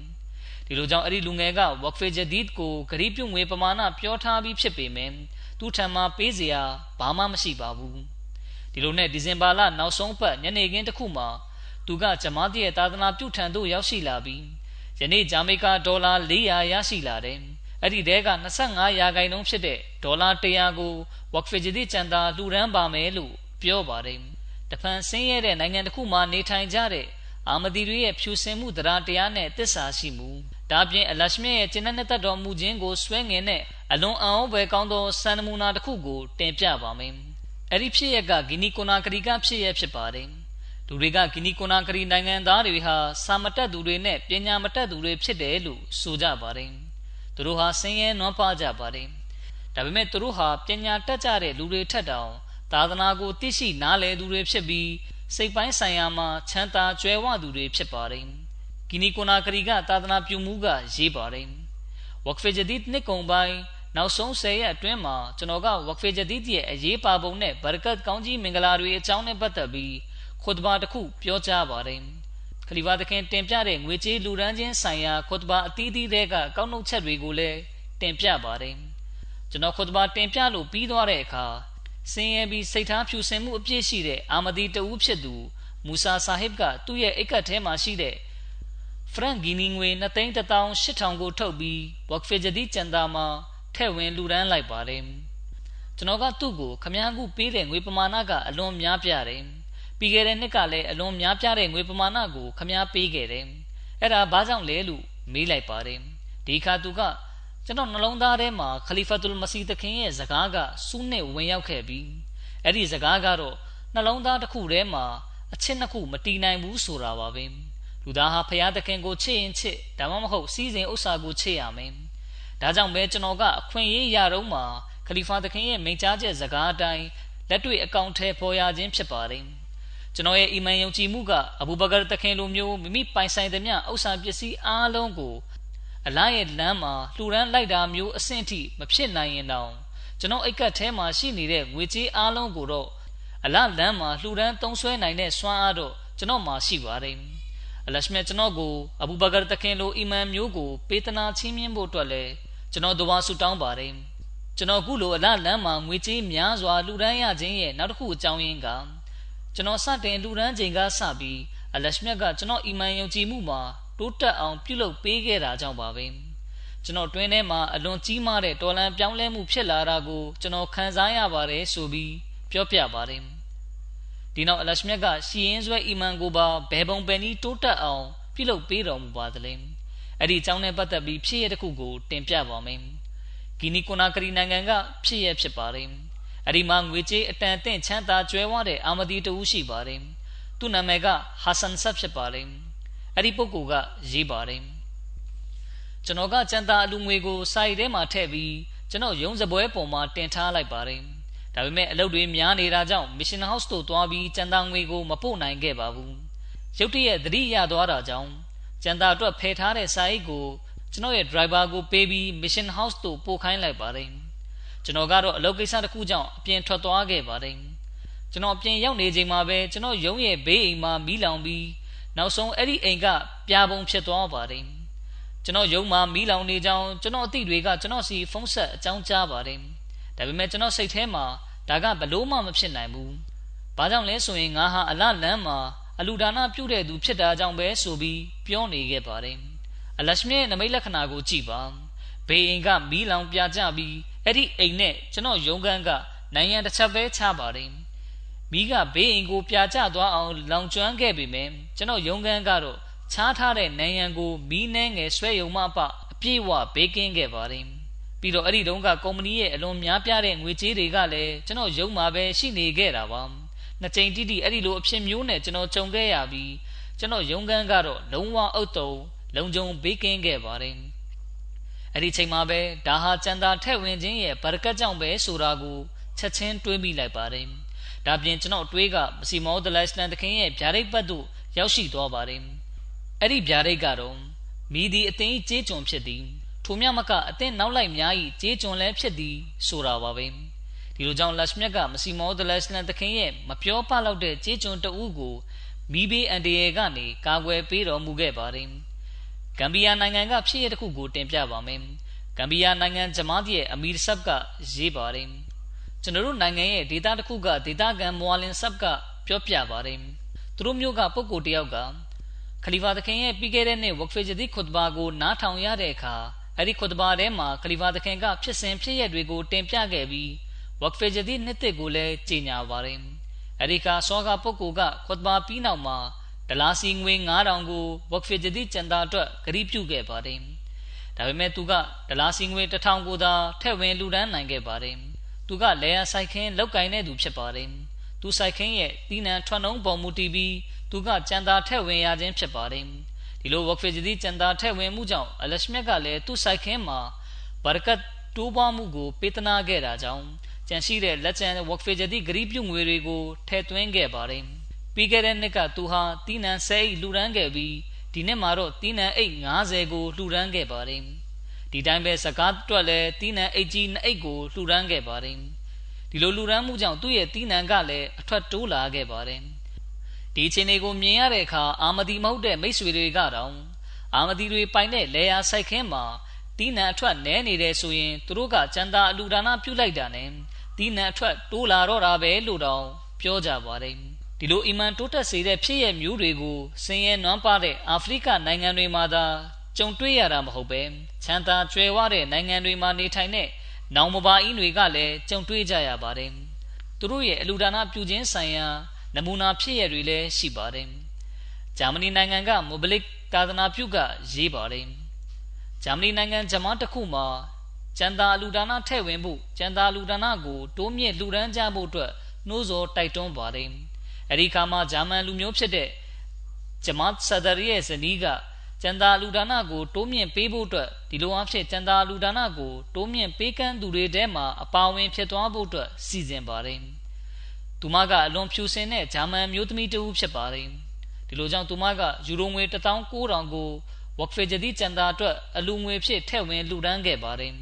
[0.66, 5.12] ဒီလိုကြောင့်အဲ့ဒီလူငယ်က Waqf Jadid ကိုဂရီးပြုတ်ငွေပမာဏပြောထားပြီးဖြစ်ပေမယ့်
[5.58, 6.62] သူ့ထံမှာပေးစရာ
[6.98, 7.98] ဘာမှမရှိပါဘူး
[8.72, 11.28] ဒီလိုနဲ့ဒီဇင်ဘာလနောက်ဆုံးပတ်ညနေခင်းတစ်ခုမှာ
[11.86, 14.44] သူကဂျမားတီရဲ့သာသနာပြုထံသို့ရောက်ရှိလာပြီး
[15.00, 17.38] ယနေ့ဂျာမေကာဒေါ်လာ400ရရှိလာတယ်။
[17.82, 18.28] အဲ့ဒီတဲက
[18.64, 20.94] 25ရာခိုင်နှုန်းဖြစ်တဲ့ဒေါ်လာ100ကို
[21.34, 24.18] ဝက်ဖီဂျီတီကျန်တာလှူဒန်းပါမယ်လို့ပြောပါတယ်။
[24.70, 27.06] တဖန်ဆင်းရဲတဲ့နိုင်ငံတစ်ခုမှာနေထိုင်ကြတဲ့
[27.48, 30.30] အာမဒီတွေရဲ့ဖြူစင်မှုတရားတရားနဲ့တစ္ဆာရှိမှု
[30.70, 37.12] ဒါပြင်အလရှမြရဲ့ကျင့်တဲ့တတ်တော်မူခြင်းကိုဆွဲငင်တဲ့အလွန်အံ့ဩဖွယ်ကောင်းသောစံနမူနာတစ်ခုကိုတင်ပြပါမယ်။
[37.70, 40.28] အဲ့ဒီဖြစ်ရကဂီနီကိုနာကရီကဖြစ်ရဖြစ်ပါတယ်။
[40.88, 46.70] လူတွေကဂီနီကိုနာဂရီနိုင်ငံသားတွေဟာစာမတက်သူတွေနဲ့ပညာမတက်သူတွေဖြစ်တယ်လို့ဆိုကြပါတယ်
[47.34, 49.08] သူတို့ဟာဆင်းရဲနွမ်းပါကြပါတယ်
[49.74, 52.32] ဒါပေမဲ့သူတို့ဟာပညာတတ်ကြတဲ့လူတွေထက်တောင်
[52.72, 54.90] သာသနာကိုသိရှိနားလည်သူတွေဖြစ်ပြီး
[55.34, 58.26] စိတ်ပိုင်းဆိုင်ရာမှာချမ်းသာကြွယ်ဝသူတွေဖြစ်ပါတယ်။
[58.94, 61.48] ဂီနီကိုနာကရီကသာသနာပြုမှုကရေးပါတယ်။
[62.26, 63.56] ဝက်ဖေဂျဒီဒ်နှစ်ကုံပိုင်း
[63.96, 69.94] နောက်ဆုံး၁၀ရက်အတွင်းမှာကျွန်တော်ကဝက်ဖေဂျဒီဒ်ရဲ့အရေးပါပုံနဲ့ဘရကတ်ကောင်းကြီးမင်္ဂလာတွေအကြောင်းနဲ့ပတ်သက်ပြီး
[70.42, 72.00] ခွတ်ဘာတစ်ခုပြောကြားပါတယ်။
[72.68, 77.58] ခလီဖာသခင်တင်ပြတဲ့ငွေကြေးလူရန်ချင်းဆိုင်ရာခွတ်ဘာအသီးသီးတွေကကောက်နှုတ်ချက်တွေကိုလည်း
[78.00, 78.74] တင်ပြပါတယ်။
[79.50, 81.46] ကျွန်တော်ခွတ်ဘာတင်ပြလို့ပြီးသွားတဲ့အခါ
[82.12, 85.34] ဆင်းရဲပြီးစိတ်ထားဖြူစင်မှုအပြည့်ရှိတဲ့အာမဒီတဦးဖြစ်သူ
[85.86, 88.16] မူဆာဆာဟစ်ကသူ့ရဲ့အိတ်ကတ်ထဲမှာရှိတဲ့
[89.16, 89.88] ဖရန်ဂီနီငွေ
[90.54, 93.26] 2,800ကိုထုတ်ပြီးဝက်ဖေဂျဒီကျန်တာမှာ
[93.74, 95.02] ထည့်ဝင်လူဒန်းလိုက်ပါတယ်
[95.96, 99.42] ကျွန်တော်ကသူ့ကိုခမည်းကူပေးတဲ့ငွေပမာဏကအလွန်များပြားတယ်
[99.98, 103.46] ပြီးခဲ့တဲ့နှစ်ကလည်းအလွန်များပြားတဲ့ငွေပမာဏကိုခမည်းပေးခဲ့တယ်
[104.00, 106.00] အဲ့ဒါဘာကြောင့်လဲလို့မေးလိုက်ပါတယ်
[106.46, 107.00] ဒီခါသူက
[107.66, 112.08] ကျွန်တော်နှလုံးသားထဲမှာခလီဖတ်တူလ်မစီသခင်ရဲ့စကားကစူးနဲ့ဝင်ရောက်ခဲ့ပြီး
[112.64, 113.56] အဲ့ဒီစကားကတော့
[113.94, 115.04] နှလုံးသားတစ်ခုထဲမှာ
[115.52, 117.44] အချစ်နှစ်ခုမတီးနိုင်ဘူးဆိုတာပါပဲ
[118.04, 121.92] လူသားဟာဖရာသခင်ကိုချစ်ရင်ချစ်ဒါမှမဟုတ်စီးစိမ်ဥစ္စာကိုချစ်ရမယ်
[122.60, 124.60] ဒါကြောင့်ပဲကျွန်တော်ကအခွင့်အရေးရတော့မှ
[125.06, 127.04] ခလီဖာသခင်ရဲ့မိန့်ကြားချက်စကားအတိုင်း
[127.50, 129.44] လက်တွေ့အကောင့်ထဲပေါ်ရခြင်းဖြစ်ပါတယ်
[130.14, 135.34] ကျွန်တော်ရဲ့အီမန်ယုံကြည်မှုကအဘူဘကာသခင်လိုမျိုးမိမိပိုင်ဆိုင်သမျှဥစ္စာပစ္စည်းအားလုံးကို
[136.06, 139.72] အလားရဲ့လမ်းမှာလှူဒန်းလိုက်တာမျိုးအဆင့်ထိမဖြစ်နိုင်ရင်တောင်
[140.20, 142.88] ကျွန်တော်အိတ်ကတ်ထဲမှာရှိနေတဲ့ငွေကြေးအားလုံးကိုတော့
[143.44, 147.16] အလားလမ်းမှာလှူဒန်းသုံးဆွဲနိုင်တဲ့စွမ်းအားတော့ကျွန်တော်မှာရှိပါတယ်
[147.86, 152.32] အလရှမြတ်ကျွန်တော်ကိုအဘူဘကာတခင်လိုအီမန်မျိုးကိုပေးသနာချင်းမြင့်ဖို့အတွက်လည်း
[152.72, 153.92] ကျွန်တော်ဒဝါဆူတောင်းပါတယ်
[154.56, 158.68] ကျွန်တော်ခုလိုအလားလမ်းမှာငွေကြေးများစွာလှူဒန်းရခြင်းရဲ့နောက်တစ်ခုအကြောင်းရင်းက
[159.54, 161.40] ကျွန်တော်စတင်လှူဒန်းချိန်ကစပြီး
[161.74, 163.60] အလရှမြတ်ကကျွန်တော်အီမန်ယုံကြည်မှုမှာ
[163.98, 166.06] တိုးတက်အောင်ပြုလုပ်ပေးခဲ့တာကြောင့်ပါပဲ
[166.84, 172.12] ကျွန်တော်တွင်းထဲမှာအလွန်ကြီးမားတဲ့တော်လန်ပြောင်းလဲမှုဖြစ်လာတာကိုကျွန်တော်ခံစားရပါတယ်ဆိုပြီး
[172.50, 173.33] ပြောပြပါတယ်
[174.34, 179.52] ဒီနောက်အလရှမြတ်ကရှီရင်ဆွဲအီမန်ကိုပါဘယ်ပုံပဲနည်းတိုးတက်အောင်ပြုလုပ်ပေးတော်မူပါသလဲ
[180.20, 182.80] အဲ့ဒီအကြောင်းနဲ့ပတ်သက်ပြီးဖြစ်ရတဲ့ခုကိုတင်ပြပါမယ်
[183.58, 184.70] ဂီနီကိုနာကရီနိုင်ငံက
[185.04, 185.88] ဖြစ်ရဖြစ်ပါတယ်
[186.46, 190.00] အဲ့ဒီမှာငွေကြေးအတန်အသင့်ချမ်းသာကြွယ်ဝတဲ့အာမဒီတူရှိပါတယ်
[190.58, 191.06] သူ့နာမည်က
[191.42, 192.46] ဟာဆန်ဆပ်ဖြစ်ပါတယ်
[193.14, 193.74] အဲ့ဒီပုဂ္ဂိုလ်က
[194.12, 194.62] ရေးပါတယ်
[196.04, 198.54] ကျွန်တော်ကကျန်တာအလူငွေကိုစာရီထဲမှာထည့်ပြီး
[198.90, 201.02] ကျွန်တော်ရုံးစပွဲပေါ်မှာတင်ထားလိုက်ပါတယ်
[201.54, 206.14] ဒါပေမဲ့အလုပ်တွေများနေတာကြောင့် Mission House တို့သွားပြီးကျန်တာငွေကို မပို့နိုင်ခဲ့ပါဘူး
[206.78, 208.30] ရုတ်တရက်သတိရသွားတာကြောင့်
[208.82, 210.44] ကျန်တာအတွက်ဖယ်ထားတဲ့စာရိတ်ကို
[210.92, 214.10] ကျွန်တော်ရဲ့ driver ကိုပေးပြီး Mission House တို့ပို့ခိုင်းလိုက်ပါတယ်
[214.84, 217.56] ကျွန်တော်ကတော့အလုပ်ကိစ္စတစ်ခုကြောင့်အပြင်ထွက်သွားခဲ့ပါတယ်
[218.32, 221.66] ကျွန်တော်အပြင်ရောက်နေချိန်မှာပဲကျွန်တော်ရုံးရဲ့ဘေးအိမ်မှာမီးလောင်ပြီး
[222.16, 223.06] နောက်ဆုံးအဲ့ဒီအိမ်က
[223.48, 224.64] ပြာပုံဖြစ်သွားပါတယ်
[225.44, 229.60] ကျွန်တော်ရုံမှာမီးလောင်နေကြောင်းကျွန်တော်အသည့်တွေကကျွန်တော်စီဖုန်းဆက်အကြောင်းကြားပါတယ်
[230.16, 231.24] ဒါပေမဲ့ကျွန်တော်စိတ်ထဲမှာ
[231.68, 233.14] ဒါကဘလို့မှမဖြစ်နိုင်ဘူး
[233.76, 235.58] ဘာကြောင့်လဲဆိုရင်ငါဟာအလလန်းမှာ
[236.00, 239.38] အလူဒါနပြုတဲ့သူဖြစ်တာကြောင့်ပဲဆိုပြီးပြောနေခဲ့ပါတယ်
[239.98, 241.60] အလရှမြရဲ့နမိတ်လက္ခဏာကိုကြည့်ပါ
[242.28, 245.90] ဘေးအိမ်ကမီးလောင်ပြကြပြီးအဲ့ဒီအိမ်နဲ့ကျွန်တော်ရုံးခန်းက
[246.34, 247.70] နိုင်ငံတစ်ချက်ပဲချပါတယ်
[248.52, 252.78] မိကဘေးအိမ်ကိုပြာကျသွားအောင်လောင်ကျွမ်းခဲ့ပေမယ့်ကျွန်တော်ရုံးခန်းကတော့
[253.12, 255.78] ချားထားတဲ့နိုင်ရန်ကိုမီးနှဲငယ်ဆွဲယုံမှပ
[256.12, 257.64] အပြည့်ဝဘေးကင်းခဲ့ပါတယ်
[258.24, 263.22] ပြီးတော့အဲ့ဒီတုန်းကကုမ္ပဏီရဲ့အလွန်များပြားတဲ့ငွေကြေးတွေကလည်းကျွန်တော်ရုံမှာပဲရှိနေခဲ့တာပါ
[263.80, 266.52] နှစ်ကြိမ်တိတိအဲ့ဒီလိုအဖြစ်မျိုးနဲ့ကျွန်တော်ကြုံခဲ့ရပြီး
[266.98, 268.90] ကျွန်တော်ရုံးခန်းကတော့လုံးဝအုပ်တုံ
[269.36, 270.76] လုံခြုံဘေးကင်းခဲ့ပါတယ်
[271.92, 275.78] အဲ့ဒီချိန်မှာပဲဒါဟာကျန်တာထက်ဝင်ခြင်းရဲ့ဘရကတ်ကြောင့်ပဲဆိုတာကို
[276.18, 277.46] ချက်ချင်းတွေးမိလိုက်ပါတယ်။
[278.06, 281.24] ဒါပြင်ကျွန်တော်တွေးကမစီမောဒလိုင်စလန်တခင်ရဲ့ဗျာဒိတ်ဘတ်သို့
[281.58, 282.40] ရောက်ရှိသွားပါတယ်။
[283.20, 284.16] အဲ့ဒီဗျာဒိတ်ကတော့
[284.72, 286.24] မိဒီအသိကြေးကျွန်ဖြစ်သည်
[286.64, 290.26] ထိုမြမကအသင်းနောက်လိုက်များ၏ကြေးကျွန်လည်းဖြစ်သည်ဆိုတာပါပဲ။
[290.96, 295.34] ဒီလိုကြောင့်လက်မြက်ကမစီမောဒလိုင်စလန်တခင်ရဲ့မပြောပလောက်တဲ့ကြေးကျွန်တဦးကို
[295.92, 298.68] မိဘေးအန်တရေကနေကာကွယ်ပေးတော်မူခဲ့ပါတယ်။
[299.58, 301.80] ဂမ်ဘီယာနိုင်ငံကဖြစ်ရတဲ့ခုကိုတင်ပြပါမယ်။
[302.38, 304.28] ဂမ်ဘီယာနိုင်ငံဂျမားတီရဲ့အမီရ်ဆပ်က
[304.74, 305.28] ရေးပါတယ်။
[306.02, 308.84] ကျွန်တော်တို့နိုင်ငံရဲ့ဒေတာတစ်ခုကဒေတာကန်မွာလင်ဆပ်က
[309.26, 309.98] ပြောပြပါတယ်
[310.56, 311.76] သူတို့မျိုးကပုဂ္ဂိုလ်တယောက်က
[312.64, 316.16] ခလီဖာသခင်ရဲ့ပြီးခဲ့တဲ့နှစ်ဝက်ဖေဂျဒီခွတ်ဘာကိုနားထောင်ရတဲ့အခါ
[316.58, 320.32] အဲ့ဒီခွတ်ဘာထဲမှာခလီဖာသခင်ကဖြစ်စဉ်ဖြစ်ရပ်တွေကိုတင်ပြခဲ့ပြီး
[320.80, 322.98] ဝက်ဖေဂျဒီနှစ်တစ်ကိုလည်းကြေညာပါတယ်
[323.58, 325.98] အဲ့ဒီကစောကပုဂ္ဂိုလ်ကခွတ်ဘာပြီးနောက်မှာ
[326.48, 330.38] ဒလာစီငွေ9000ကိုဝက်ဖေဂျဒီကျန်တာအတွက်ဂရီးပြုခဲ့ပါတယ်
[331.16, 331.72] ဒါပေမဲ့သူက
[332.08, 334.96] ဒလာစီငွေ1000ကိုသာထည့်ဝင်လူဒန်းနိုင်ခဲ့ပါတယ်
[335.48, 337.70] သူကလေယာဆိုင်ခင်းလောက်ကင်တဲ့သူဖြစ်ပါတယ်။
[338.20, 340.54] သူဆိုင်ခင်းရဲ့တီးနှံထွက်နှုံးပေါ်မူတည်ပြီး
[340.90, 342.84] သူကကြံသာထက်ဝင်ရခြင်းဖြစ်ပါတယ်။
[343.44, 347.00] ဒီလိုဝက်ဖေဂျဒီကြံသာထက်ဝင်မှုကြောင့်အလရှမြတ်ကလည်းသူ့ဆိုင်ခင်းမှာ
[347.64, 348.00] ဘာရကတ်
[348.36, 350.24] တိုးပွားမှုကိုပေးသနာခဲ့တာကြောင့်
[350.68, 354.44] ကြန့်ရှိတဲ့လက်ကျန်ဝက်ဖေဂျတိဂရီးပြုငွေတွေကိုထည့်သွင်းခဲ့ပါတယ်
[354.94, 357.74] ပြီးခဲ့တဲ့နှစ်ကသူဟာတီးနံ10အိတ်လှူဒန်းခဲ့ပြီး
[358.14, 361.02] ဒီနှစ်မှာတော့တီးနံအိတ်90ကိုလှူဒန်းခဲ့ပါတယ်
[361.72, 365.36] ဒီတိုင်းပဲစကားတွက်လဲတီးနံအိတ်ကြီး2အိတ်ကိုလှူဒန်းခဲ့ပါတယ်
[366.10, 369.42] ဒီလိုလှူဒန်းမှုကြောင့်သူ့ရဲ့တီးနံကလည်းအထွက်တိုးလာခဲ့ပါတယ်
[370.34, 373.54] ဒီအခြေအနေကိုမြင်ရတဲ့အခါအာမဒီမဟုတ်တဲ့မိတ်ဆွေတွေကတော့
[374.14, 376.04] အာမဒီတွေပိုင်တဲ့လေယာစိုက်ခင်းမှာ
[376.58, 380.28] တီးနံအထွက်နဲနေတယ်ဆိုရင်သူတို့ကကျန်တာအလူဒါနပြုလိုက်တာနဲ့
[380.76, 382.84] တီးနံအထွက်တိုးလာတော့တာပဲလို့တော့
[383.20, 383.96] ပြောကြပါတယ်
[384.38, 389.24] ဒီလိုအီမန်တိုးတက်စေတဲ့ဖြစ်ရမျိုးတွေကိုစင်ရဲနွမ်းပါတဲ့အာဖရိကနိုင်ငံတွေမှာသာ
[389.78, 390.82] ကြုံတွေ့ရတာမဟုတ်ပဲ
[391.24, 393.48] ချမ်းသာကြွယ်ဝတဲ့နိုင်ငံတွေမှာနေထိုင်တဲ့
[393.94, 396.30] နောင်မပါအင်းတွေကလည်းကြုံတွေ့ကြရပါတယ်
[396.98, 398.66] သူတို့ရဲ့အလူဒါနပြုခြင်းဆိုင်ရာ
[399.14, 400.88] နမူနာဖြစ်ရတွေလည်းရှိပါတယ်
[401.78, 403.96] ဂျာမနီနိုင်ငံကမိုဘလစ်ကာသနာပြုက
[404.32, 404.86] ရေးပါတယ်
[405.84, 407.26] ဂျာမနီနိုင်ငံဂျမန်တစ်ခုမှာ
[407.98, 412.12] ကျန်တာလူဒါနထဲ့ဝင်ဖို့ကျန်တာလူဒါနကိုတိုးမြင့်လူဒန်းကြဖို့အတွက်
[412.48, 413.68] နှိုးဆော်တိုက်တွန်းပါတယ်
[414.30, 415.88] အဲဒီခါမှာဂျာမန်လူမျိုးဖြစ်တဲ့
[416.84, 418.26] ဂျမတ်ဆဒရီရဲ့ဇနီးက
[418.82, 426.80] ကျန်တာလူဒါနကိုတိုးမြင့်ပေးဖို့အတွက်ဒီလိုအဖြစ်ကျန်တာလူဒါနကိုတိုးမြင့်ပေးကမ်းသူတွေထဲမှာအပါဝင်ဖြစ်သွားဖို့အတွက်စီစဉ်ပါတယ်
[427.80, 430.68] သူမကအလွန်ဖြူစင်တဲ့ဂျာမန်မျိုးသမီးတဦးဖြစ်ပါတယ်
[431.28, 433.68] ဒီလိုကြောင့်သူမကယူရိုငွေ19000ကို
[434.18, 437.52] ဝက်ဖေဂျဒီကျန်တာအတွက်အလူငွေဖြစ်ထည့်ဝင်လှူဒန်းခဲ့ပါတယ်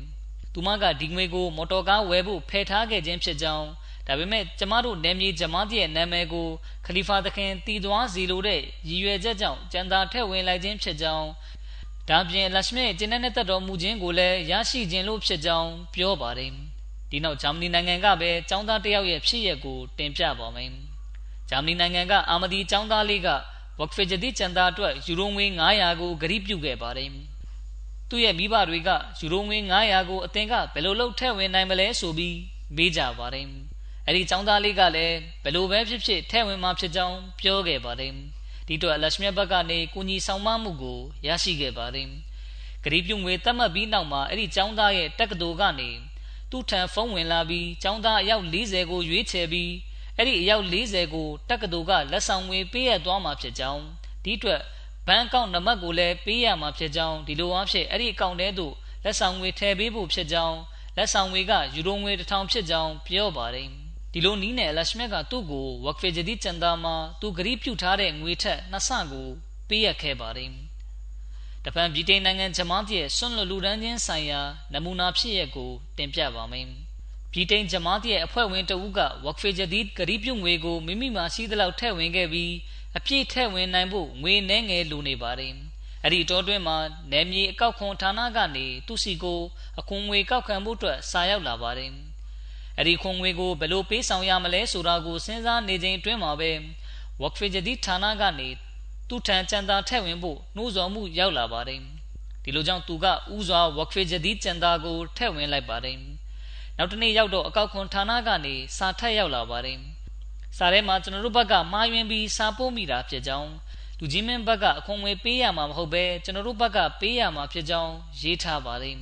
[0.55, 3.67] သူမကဒီငွေကိုမော်တော်ကားဝယ်ဖို့ဖယ်ထားခဲ့ခြင်းဖြစ်ကြောင်း
[4.07, 6.49] ဒါပေမဲ့ကျမတို့နယ်မြေဂျမားတီရဲ့နာမည်ကို
[6.87, 11.29] ခလီဖာသခင်တည်သွားစီလိုတဲ့ရည်ရွယ်ချက်ကြောင့်ကျန်တာထည့်ဝင်လိုက်ခြင်းဖြစ်ကြောင်း
[12.09, 16.53] ဒါပြင်လက်ရှမေကျင်းတဲ့တက်တော်မူခြင်းကိုလည်းရရှိခြင်းလို့ဖြစ်ကြောင်းပြောပါတယ်
[17.12, 20.72] ဒီနောက်ဂျာမနီနိုင်ငံကပဲចောင်းသားတယောက်ရဲ့ဖြစ်ရပ်ကိုတင်ပြပါမယ်
[21.50, 23.28] ဂျာမနီနိုင်ငံကအာမဒီចောင်းသားလေးက
[23.80, 27.10] ဝက်ဖေဂျဒီကျန်တာအတွက်ယူရိုငွေ900ကိုဂရိပြုခဲ့ပါတယ်
[28.10, 32.38] သူ့ရဲ့မိဘတွေကယူရိုငွေ900ကိုအသင်ကဘယ်လိုလုပ်ထည့်ဝင်နိုင်မလဲဆိုပြီး
[32.76, 33.48] မေးကြပါတယ်
[34.06, 38.14] အဲ့ဒီចောင်းသားလေးကလည်းဘယ်လိုပဲဖြစ်ဖြစ်ထဲ့ဝင်မှဖြစ်ကြောင်းပြောခဲ့ပါတယ်
[38.68, 42.08] ဒီတော့လက်ရှမြတ်ဘက်ကနေကုညီဆောင်မမှုကိုရရှိခဲ့ပါတယ်
[42.84, 45.90] ဂရီပြုငွေတတ်မှတ်ပြီးနောက်မှာအဲ့ဒီចောင်းသားရဲ့တက္ကသိုလ်ကနေ
[46.53, 49.73] သူ့ထံဖုန်းဝင်လာပြီးចောင်းသားအယောက်40ကိုရွေးချယ်ပြီး
[50.17, 53.83] အဲ့ဒီအယောက်40ကိုတက္ကသိုလ်ကလက်ဆောင်ငွေပေးရသွားမှာဖြစ်ကြောင်း
[54.25, 54.61] ဒီအတွက်
[55.07, 60.59] ဘဏ်အကောင့်နံပါတ်ကိုလည်းပေးရမှာဖြစ်ကြောင်းဒီလိုအားဖြင့်အဲ့ဒီအကောင့်ထဲသို့လက်ဆောင်ငွေထည့်ပေးဖို့ဖြစ်ကြောင်း
[60.97, 63.69] လက်ဆောင်ငွေကယူရိုငွေ1000ဖြစ်ကြောင်းပြောပါတယ်
[64.13, 69.29] ဒီလိုနီးနဲ့အလရှမြတ်ကသူ့ကိုဝက်ဖေဂျဒီချန်တာမှာသူဂရီးပြုထားတဲ့ငွေထက်နှစ်ဆကို
[69.69, 70.53] ပေးရခဲ့ပါတယ်။
[71.65, 74.41] တပန်ဗြိတိန်နိုင်ငံဂျမတ်ရဲ့ဆွန့်လွတ်လူဒန်းချင်းဆိုင်ရာ
[74.73, 76.67] နမူနာဖြစ်ရပ်ကိုတင်ပြပါမယ်။
[77.33, 82.53] ဗြိတိန်ဂျမတ်ရဲ့အဖွဲ့ဝင်တဦးကဝက်ဖေဂျဒီဂရီးပြုငွေကိုမိမိမှာရှိသလောက်ထည့်ဝင်ခဲ့ပြီး
[82.97, 85.53] အပြည့်ထည့်ဝင်နိုင်ဖို့ငွေနှဲငယ်လိုနေပါတယ်။
[86.05, 86.77] အဲ့ဒီတောတွင်းမှာ
[87.13, 89.41] နယ်မြေအကောက်ခွန်ဌာနကနေသူစီကို
[89.81, 91.91] အခွန်ငွေကောက်ခံမှုအတွက်စာရောက်လာပါတယ်။
[92.79, 96.51] အဲ့ဒီခွန်ငွေကိုဘယ်လိုပေးဆောင်ရမလဲဆိုတာကိုစဉ်းစားနေချိန်အတွင်းမှာပဲ
[97.21, 98.49] work fragility ဌာနကနေ
[99.15, 101.81] သူ့ထံကြံသာထည့်ဝင်ဖို့နှိုးဆော်မှုရောက်လာပါတယ်
[102.43, 105.97] ဒီလိုကြောင့်သူကဥစွာ work fragility ကြံသာကိုထည့်ဝင်လိုက်ပါတယ်
[106.79, 109.79] နောက်တနေ့ရောက်တော့အကောက်ခွန်ဌာနကနေစာထက်ရောက်လာပါတယ်
[110.57, 113.51] စာထဲမှာကျွန်တော်တို့ဘက်ကမှားယွင်းပြီးစာပို့မိတာဖြစ်ကြောင်း
[113.99, 118.97] လူကြီးမင်းဘက်ကအခွန်ငွေပေးရမှာမဟုတ်ပဲကျွန်တော်တို့ဘက်ကပေးရမှာဖြစ်ကြောင်းရေးထားပါတယ်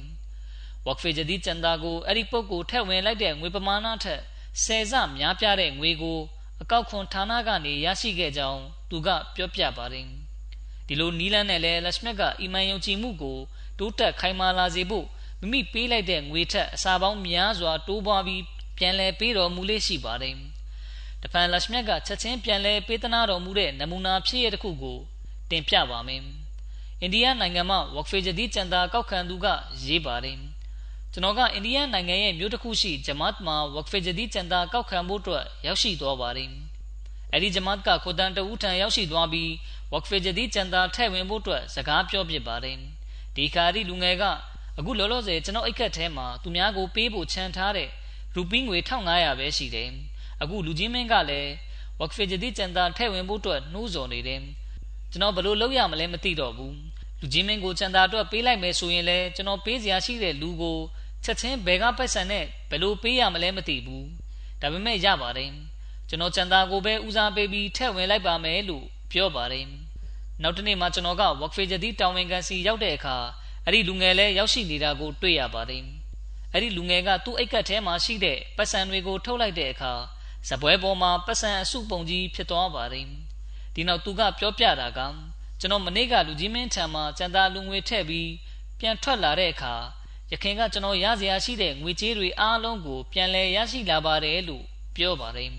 [0.86, 4.20] ဝက်ဖေဂျဒီချန်ဒါကိုအဲ့ဒီပုဂ္ဂိုလ်ထက်ဝင်လိုက်တဲ့ငွေပမာဏထက်
[4.64, 6.18] ဆယ်ဆများပြားတဲ့ငွေကို
[6.62, 10.06] အကောက်ခွန်ဌာနကနေရရှိခဲ့ကြောင်းသူကပြောပြပါတယ်
[10.86, 13.38] ဒီလိုနီလန်းနဲ့လဲလက်ရှမက်ကအီမန်ယုံကြည်မှုကို
[13.78, 15.06] တိုးတက်ခိုင်မာလာစေဖို့
[15.40, 18.42] မိမိပေးလိုက်တဲ့ငွေထက်အစာပေါင်းများစွာတိုးပွားပြီး
[18.78, 20.36] ပြန်လည်ပေးတော်မူလေးရှိပါတယ်
[21.22, 24.98] တဖန်လက်ရှမက်ကချက်ချင်းပြန်လည်ပေးသနာတော်မူတဲ့နမူနာဖြစ်ရတဲ့ခုကို
[25.50, 26.22] တင်ပြပါမယ်
[27.00, 29.46] အိန္ဒိယနိုင်ငံမှာဝက်ဖေဂျဒီချန်တာကောက်ခံသူက
[29.84, 30.49] ရေးပါတယ်
[31.12, 36.50] ကျွန်တော်ကအိန္ဒိယနိုင်ငံရဲ့မြို့တစ်ခုရှိဂျမတ်မှာဝက်ဖေဂျဒီချန်တာကောက်ခံဖို့အတွက် ရောက်ရှိသွားပါတယ်။
[37.34, 39.50] အဲဒီဂျမတ်ကခိုတန်တဦးထံရောက်ရှိသွားပြီး
[39.92, 42.76] ဝက်ဖေဂျဒီချန်တာထဲ့ဝင်ဖို့အတွက်စကားပြောပြပါတယ်။
[43.36, 44.24] ဒီခါရီလူငယ်က
[44.78, 47.88] အခုလောလောဆယ်ကျွန်တော်အိတ်ခတ်ထဲမှာသူများကိုပေးဖို့ခြံထားတဲ့
[48.34, 49.88] ရူပီးငွေ1500ပဲရှိတယ်။
[50.42, 51.52] အခုလူချင်းမင်းကလည်း
[52.00, 54.40] ဝက်ဖေဂျဒီချန်တာထဲ့ဝင်ဖို့အတွက်နှိုးဆော်နေတယ်။
[55.10, 56.74] ကျွန်တော်ဘယ်လိုလုပ်ရမလဲမသိတော့ဘူး။
[57.20, 60.78] လူချင်းမင်းကိုချန်တာအတွက်ပေးလိုက်မယ်ဆိုရင်လည်းကျွန်တော်ပေးစရာရှိတဲ့လူကို
[61.24, 64.06] ချက်ချင်းဘယ်ကပိုက်ဆံနဲ့ဘယ်လိုပေးရမလဲမသိဘူး
[64.60, 65.50] ဒါပေမဲ့ရပါတယ်
[66.08, 69.66] ကျွန်တော်ချန်တာကိုပဲဦးစားပေးပြီးထည့်ဝင်လိုက်ပါမယ်လို့ပြောပါတယ်
[70.42, 73.16] နောက်တနေ့မှကျွန်တော်က work phase ဒီတာဝန်ခံစီရောက်တဲ့အခါ
[73.64, 75.84] အဲ့ဒီလူငယ်လည်းရောက်ရှိနေတာကိုတွေ့ရပါတယ်
[76.52, 79.92] အဲ့ဒီလူငယ်ကသူ့အိတ်ကတ်ထဲမှာရှိတဲ့ပတ်စံတွေကိုထုတ်လိုက်တဲ့အခါ
[80.48, 83.06] ဇပွဲပေါ်မှာပတ်စံအစုပုံကြီးဖြစ်သွားပါတယ်
[83.74, 85.00] ဒီနောက်သူကပြောပြတာက
[85.60, 88.30] ကျွန်တော်မနေ့ကလူကြီးမင်းထံမှာစံတာလူငွေထည့်ပြီး
[88.78, 89.74] ပြန်ထွက်လာတဲ့အခါ
[90.30, 94.64] ရယခင်ကကျွန်တော်ရစရာရှိတဲ့ငွေကြေးတွေအားလုံးကို ပြန်လည်ရရှိလာပါတယ်လို့
[94.96, 95.50] ပြောပါတယ်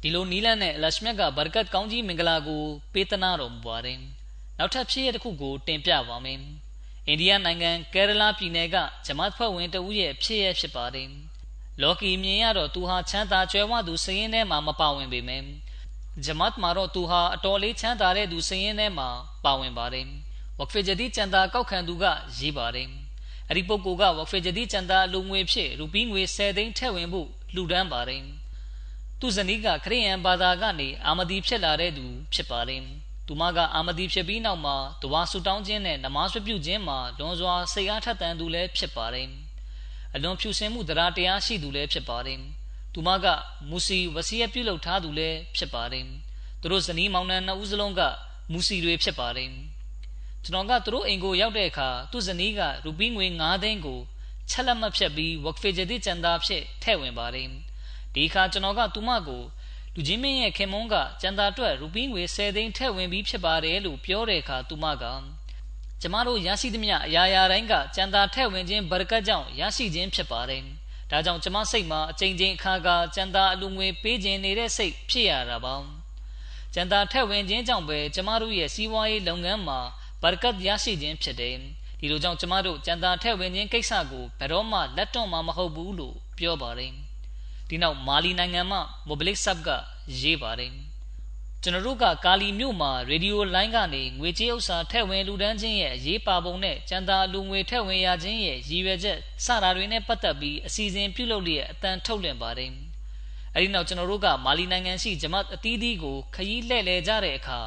[0.00, 2.62] ဒီလိုနီလန်နဲ့လရှမြတ်ကဘာကတ်ကောင်းကြီးမင်္ဂလာကို
[2.92, 3.98] ပေးသနာတော်မူပါတယ်
[4.58, 6.38] နောက်ထပ်ဖြစ်ရတစ်ခုကိုတင်ပြပါမယ်
[7.06, 8.76] အိန္ဒိယနိုင်ငံကယ်ရလာပြည်နယ်က
[9.06, 11.08] ဂျမတ်ဖွဲ့ဝင်တဦးရဲ့ဖြစ်ရဖြစ်ပါတယ်
[11.82, 15.44] လော်ကီမြင်ရတော့သူဟာချမ်းသာကြွယ်ဝသူစည်ရင်းထဲမှာမပါဝင်ပေမယ့်
[16.24, 19.08] ဂျမတ်မှာတော့သူဟာအတော်လေးချမ်းသာတဲ့သူစည်ရင်းထဲမှာ
[19.44, 20.06] ပါဝင်ပါတယ်
[20.58, 22.04] ဝက်ဖေဂျဒီကျန်တာကောက်ခံသူက
[22.38, 22.88] ရေးပါတယ်
[23.48, 28.22] အဲ့ဒီပုဂ္ဂိုလ်ကဝက်ဖေဂျဒီကျန်တာအလူငွေဖြစ်ရူပီးငွေ10သိန်းထည့်ဝင်ဖို့လှူဒန်းပါတယ်
[29.20, 32.04] သူဇနီးကခရိယန်ဘာသာကနေအာမဒီဖြစ်လာတဲ့သူ
[32.34, 32.82] ဖြစ်ပါတယ်
[33.26, 39.28] သူမကအာမဒီဖြစ်ပြီးနောက်မှာတဝါဆူတောင်းခြင်းနဲ့နမတ်ပြုခြင်းမှာလွန်စွာစိတ်အားထက်သန်သူလည်းဖြစ်ပါတယ်
[40.14, 42.40] အလွန်ဖြူစင်မှုတရားတရားရှိသူလည်းဖြစ်ပါတယ်
[42.94, 43.26] သူမက
[43.70, 46.06] မူစီဝစီယပြုလုပ်ထားသူလည်းဖြစ်ပါတယ်
[46.60, 48.00] သူတို့ဇနီးမောင်နှံနှစ်ဦးစလုံးက
[48.52, 49.50] မူစီတွေဖြစ်ပါတယ်
[50.44, 54.00] ကျွန်တော်ကသူတို့အိမ်ကိုရောက်တဲ့အခါသူ့ဇနီးကရူပီးငွေ9သိန်းကို
[54.50, 57.48] ချက်လက်မဖြတ်ပြီးဝက်ဖေဂျဒီကျန်တာဖြစ်ထည့်ဝင်ပါတယ်
[58.14, 59.42] ဒီအခါကျွန်တော်ကသူမကို
[59.94, 65.04] လူချင်းမင်းရဲ့ခင်မုန်းကကျန်တာအတွက်ရူပီးငွေ10သိန်းထည့်ဝင်ပြီးဖြစ်ပါတယ်လို့ပြောတဲ့အခါသူမက
[66.00, 70.64] ကျမတို့ရရှိသမျှအရာရာတိုင်းကကျန်တာထည့်ဝင်ခြင်းဘရကတ်ကြောင့်ရရှိခြင်းဖြစ်ပါတယ်
[71.10, 75.74] ဒါကြောင့်ကျမစိတ်မှာအချိန်ချင်းအခါကကျန်တာအလူငွေပေးခြင်းနေတဲ့စိတ်ဖြစ်ရတာပါ
[76.74, 79.78] ကျန်တာထက်ဝင်ခြင်းကြောင့်ပဲကျမတို့ရဲ့စီးပွားရေးလုပ်ငန်းမှာ
[80.22, 81.56] ဘာကတ်ရရှိခြင်းဖြစ်တယ်
[82.00, 86.92] ဒီလိုကြောင့်ကျမတို့ကျန်တာထက်ဝင်ခြင်းကိစ္စကိုဘယ်တော့မှလက်တွန့်မှာမဟုတ်ဘူးလို့ပြောပါတယ်
[87.68, 89.68] ဒီနောက်မာလီနိုင်ငံမှာမိုဘလစ်ဆပ်က
[90.20, 90.89] ရေးပါတယ်
[91.64, 102.70] ကျွန်တော်တို့က ကာလီမြို့မှာ ရေဒီယိုလိုင်းကနေ ငွေကြေးဥစ္စာထည့်ဝင်လူဒန်းခြင်းရဲ့ အရေးပါပုံနဲ့ ကျန်တာလူငွေထည့်ဝင်ရခြင်းရဲ့ ရည်ရွယ်ချက် စတာတွေနဲ့ပတ်သက်ပြီး အစီအစဉ်ပြုလုပ်လျက်အတန်ထုတ်လွှင့်ပါတယ်။
[103.54, 107.60] အဲဒီနောက် ကျွန်တော်တို့က မာလီနိုင်ငံရှိ ဂျမတ်အသီးသီးကို ခရီးလှည့်လည်ကြတဲ့အခါ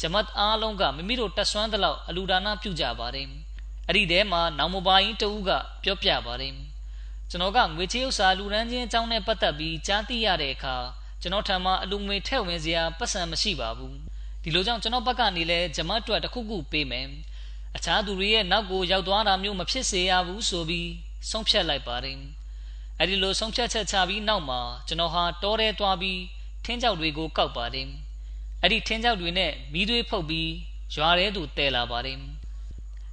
[0.00, 3.26] ဂျမတ်အားလုံးက မိမိတို့တက်ဆွမ်းသလောက် အလူဒါနာပြုကြပါတယ်။
[3.88, 5.50] အဲ့ဒီထဲမှာ နောင်မပိုင်တဦးက
[5.82, 6.52] ပြောပြပါတယ်။
[7.30, 10.76] ကျွန်တော်က ငွေကြေးဥစ္စာလူဒန်းခြင်းအကြောင်းနဲ့ပတ်သက်ပြီး ကြားသိရတဲ့အခါ
[11.24, 13.96] ကျွန်တော်ထံမှာအလူငွေထည့်ဝင်စရာပတ်စံမရှိပါဘူး
[14.42, 17.08] ဒီလိုကြောင့်ကျွန်တော်ဘက်ကနေလဲဂျမတ်အတွက်တခုခုပေးမယ်
[17.76, 20.90] အခြားသူတွေရဲ့နောက်ကိုရောက်သွားတာမျိုးမဖြစ်စေရဘူးဆိုပြီး
[21.30, 22.18] ဆုံးဖြတ်လိုက်ပါတယ်
[22.98, 26.20] အဲ့ဒီလိုဆုံးဖြတ်ချက်ချပြီးနောက်မှာကျွန်တော်ဟာတောထဲသွားပြီး
[26.64, 27.88] ထင်းကြောက်တွေကိုကောက်ပါတယ်
[28.62, 30.50] အဲ့ဒီထင်းကြောက်တွေနဲ့မီးသွေးဖုတ်ပြီး
[30.94, 32.18] ရွာထဲသို့တဲလာပါတယ်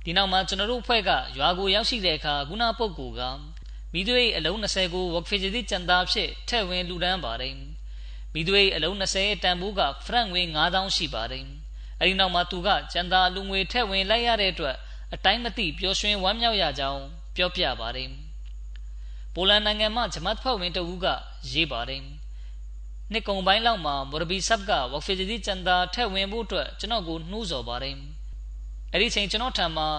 [0.03, 3.22] ဒီနောက်မှာကျွန်တော်တို့အဖွဲ့ကရွာကိုရောက်ရှိတဲ့အခါခုနပုတ်ကူက
[3.93, 7.55] မီးသွေးအလုံး20ကိုဝက်ဖေဂျီတီကျန်တာဖြစ်ထည့်ဝင်လူဒန်းပါတယ်
[8.34, 11.46] မိသွေးအလုံး20တန်ဖိုးကဖရန့်ငွေ9000ရှိပါတယ်။
[12.00, 14.76] အဲဒီနောက်မှာသူကကျန်တာလူငွေထက်ဝင်လိုက်ရတဲ့အတွက်
[15.14, 17.04] အတိုင်းမသိပျော်ရွှင်ဝမ်းမြောက်ရကြောင်း
[17.36, 18.10] ပြောပြပါတယ်။
[19.34, 21.06] ပိုလန်နိုင်ငံမှာဂျမတ်ဖွဲ့ဝင်တဦးက
[21.52, 22.04] ရေးပါတယ်။
[23.12, 27.96] နှစ်ကုံပိုင်းလောက်မှာမော်ရဘီဆပ်ကဝက်ဖီဂျီကျန်တာထက်ဝင်ဖို့အတွက်ကျွန်တော်ကိုနှိုးဆော်ပါတယ်။
[28.94, 29.90] အဲဒီချိန်ကျွန်တော်ထံမှာ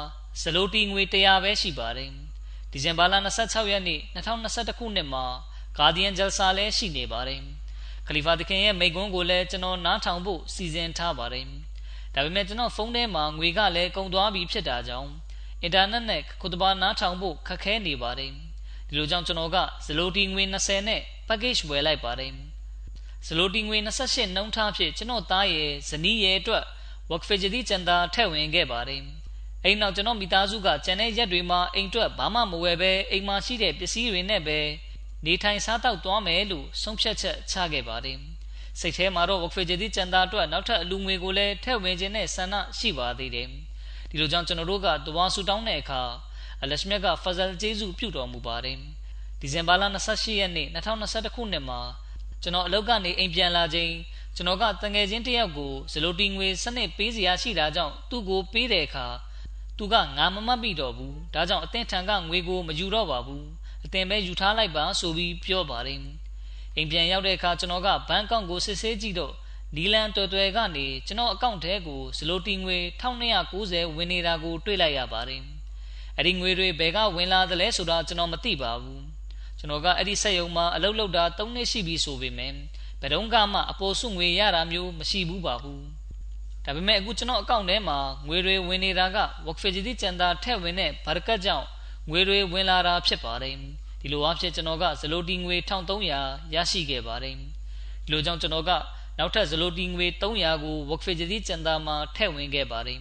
[0.41, 2.11] ဇလိုတီငွေ100ပဲရှိပါတယ်။
[2.71, 5.25] ဒီဇင်ဘာလ26ရက်နေ့2021ခုနှစ်မှာ
[5.79, 7.62] ဂါဒီယန်ဂျယ်ဆာလည်းရှိနေပါတယ်။ခ
[8.17, 11.47] လီဖာသခင်ရဲ့မိန့်ခွန်းကိုလည်းကျွန်တော်နားထောင်ဖို့စီစဉ်ထားပါတယ်။
[12.15, 15.11] ဒါပေမဲ့ကျွန်တော်ဖုန်းထဲမှာငွေကလည်းကုန်သွားပြီဖြစ်တာကြောင့်
[15.63, 18.33] အင်တာနက်နဲ့ခုတပါနားထောင်ဖို့ခက်ခဲနေပါတယ်။
[18.89, 19.57] ဒီလိုကြောင့်ကျွန်တော်က
[19.87, 22.33] ဇလိုတီငွေ20နဲ့ package ဝယ်လိုက်ပါတယ်။
[23.27, 26.65] ဇလိုတီငွေ28နှုန်းထားဖြင့်ကျွန်တော်သားရဲ့ဇနီးရဲ့အတွက်
[27.11, 29.03] work fajidi ကျန်တာထည့်ဝင်ခဲ့ပါတယ်။
[29.65, 34.59] အဲ့နောက်ကျွန်တော်မိသားစုကကျန်တဲ့ရက်တွေမှာအိမ်အတွက်ဘာမှမဝယ်ပဲအိမ်မှာရှိတဲ့ပစ္စည်းတွေနဲ့ပဲ
[35.27, 38.19] နေထိုင်စားတောက်သွားမယ်လို့ဆုံးဖြတ်ချက်ချခဲ့ပါတယ်။
[38.81, 43.47] စိတ်ထဲမှာတော့ဝက်ဖေဂျဒီကျန်တာအတွက်နောက်ထပ်အလူငွေကိုလည်းထည့်ဝင်ခြင်းနဲ့ဆန္ဒရှိပါသေးတယ်။
[44.11, 46.03] ဒီလိုကြောင့်ကျွန်တော်တို့ကတဝါဆူတောင်းတဲ့အခါ
[46.63, 48.77] အလရှမြတ်ကဖဇလ်ဂျေဇူပြုတော်မူပါတယ်။
[49.41, 51.81] ဒီဇင်ဘာလ28ရက်နေ့2021ခုနှစ်မှာ
[52.43, 53.93] ကျွန်တော်အလုပ်ကနေအိမ်ပြန်လာချိန်
[54.37, 59.07] ကျွန်တော်ကတငယ်ချင်းတယောက်ကိုဇလိုတီငွေစနစ်ပေးစရာရှိတာကြောင့်သူ့ကိုပေးတဲ့အခါ
[59.79, 63.45] သူကငါမမတ်မိတော့ဘူး။ဒါကြောင့်အသင်ထံကငွေကိုမယူတော့ပါဘူး။
[63.85, 66.01] အတင်ပဲယူထားလိုက်ပါဆိုပြီးပြောပါတယ်
[66.77, 69.35] အိမ်ပြန်ရောက်တဲ့အခါကျွန်တော်ကဘဏ်အကောင့်ကိုစစ်ဆေးကြည့်တော့
[69.77, 72.79] နီလန်တော်တော်ကနေကျွန်တော်အကောင့်ထဲကိုဇလိုတီငွေ
[73.51, 75.43] 1290ဝင်နေတာကိုတွေ့လိုက်ရပါတယ်
[76.17, 79.03] အဲ့ဒီငွေတွေဘယ်ကဝင်လာသလဲဆိုတာကျွန်တော်မသိပါဘူး
[79.59, 82.53] ကျွန်တော်ကအဲ့ဒီစက်ရုံမှာအလုပ်လုပ်တာ3နှစ်ရှိပြီဆိုပေမဲ့
[83.01, 85.83] ဘယ်တော့မှအပေါ်စုငွေရတာမျိုးမရှိဘူးပါဘူး
[86.65, 91.67] ဒါပေမဲ့အခုကျွန်တော်အကောင့်ထဲမှာငွေတွေဝင်နေတာက work facility ကျန်တာထည့်ဝင်တဲ့ဘာကတ်ကြောင့်
[92.11, 93.57] ငွေတွေဝင်လာတာဖြစ်ပါတယ်
[94.01, 97.35] ဒီလိုအဖြစ်ကျွန်တော်ကဇလိုတီငွေ1300ရရှိခဲ့ပါတယ်
[98.05, 98.71] ဒီလိုကြောင့်ကျွန်တော်က
[99.19, 103.01] နောက်ထပ်ဇလိုတီငွေ300ကို Workfajidi ကျန်တာမှာထည့်ဝင်ခဲ့ပါတယ်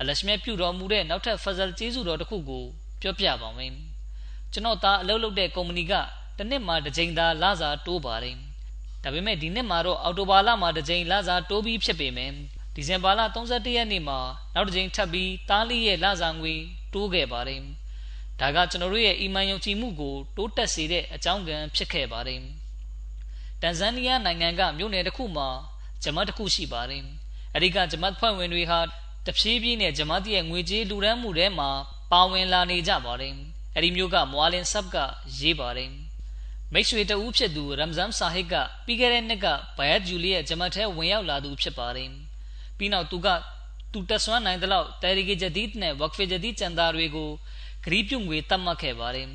[0.00, 2.64] အလရှမြတ်ပြုတော်မူတဲ့နောက်ထပ် Fazal ကျေးဇူးတော်တစ်ခုကို
[3.02, 3.72] ပြောပြပါမယ်
[4.52, 5.92] ကျွန်တော်သားအလုပ်လုပ်တဲ့ကုမ္ပဏီက
[6.36, 8.36] တစ်နှစ်မှာတစ်ကြိမ်သာလစာတိုးပါတယ်
[9.02, 12.32] ဒါပေမဲ့ဒီနှစ်မှာတော့အော်တိုဘာလမှာတစ်ကြိမ်လစာတိုးပြီးဖြစ်ပေမယ်
[12.74, 14.18] ဒီဇင်ဘာလ31ရက်နေ့မှာ
[14.54, 16.54] နောက်တစ်ကြိမ်ထပ်ပြီးတားလီရဲ့လစာငွေ
[16.92, 17.62] တိုးခဲ့ပါတယ်
[18.40, 22.40] ဒါကကျွန်တော်တို့ရဲ့အီမန်ယုံကြည်မှုကိုတိုးတက်စေတဲ့အကြောင်းကံဖြစ်ခဲ့ပါတယ်
[23.62, 25.48] တန်ဇန်နီးယားနိုင်ငံကမြို့နယ်တစ်ခုမှာ
[26.02, 27.04] ဂျမတ်တစ်ခုရှိပါတယ်
[27.54, 28.80] အဲဒီကဂျမတ်ဖွဲ့ဝင်တွေဟာ
[29.26, 31.70] တဖြည်းဖြည်းနဲ့ဂျမတ်ရဲ့ငွေကြေးလူဒန်းမှုထဲမှာ
[32.12, 33.34] ပါဝင်လာနေကြပါတယ်
[33.74, 34.96] အဲဒီမျိုးကမွာလင်ဆပ်က
[35.38, 35.90] ရေးပါတယ်
[36.72, 39.46] မိတ်ဆွေတဦးဖြစ်သူရမ်ဇန်ဆာဟစ်ကပြီးခဲ့တဲ့နှစ်က
[39.78, 42.10] ဘယတ်ဂျူလီရဲ့ဂျမတ်ထဲဝင်ရောက်လာသူဖြစ်ပါတယ်
[42.78, 43.28] ပြီးနောက်သူက
[43.92, 47.30] သူတက်ဆွမ်းနိုင်တဲ့လောက်တာရီဂီဂျဒီဒ်နဲ့ဝက်ဖီဂျဒီဒ်ချန်ဒါတွေကို
[47.86, 49.28] ဂရီးပြုံငွေတတ်မှတ်ခဲ့ပါတယ်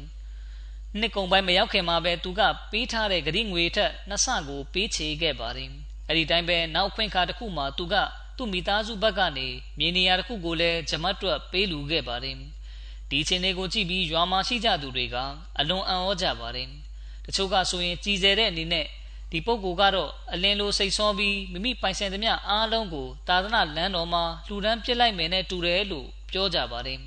[1.00, 2.42] နှစ်ကုန်ပိုင်းမရောက်ခင်မှာပဲသူက
[2.72, 5.70] ပေးထားတဲ့ဂရီးငွေထက်နှစ်ဆကို ပေးချေခဲ့ပါတယ်
[6.08, 7.96] အဲ့ဒီတိုင်းပဲနောက်ခွင့်ခါတစ်ခုမှာသူက
[8.38, 9.48] သူ့မိသားစုဘက်ကနေ
[9.78, 12.36] မြေနေရာတစ်ခုကိုလည်းဂျမတ်တွက်ပေးလူခဲ့ပါတယ်
[13.10, 15.16] ဒီချင်းတွေကိုကြည့်ပြီးရွာမှာရှိကြသူတွေက
[15.60, 16.68] အလွန်အံ့ဩကြပါတယ်
[17.26, 18.86] တချို့ကဆိုရင်ကြည်စဲတဲ့အနေနဲ့
[19.32, 27.00] ဒီပုဂ္ဂိုလ်ကတော့အလင်းလိုစိတ်ဆောပြီးမိမိပိုင်ဆိုင်သမျှအားလုံးကိုသာသနာလမ်းတော်မှာလှူဒန်းပစ်လိုက်မယ်နဲ့တူတယ်လို့ပြောကြပါတယ်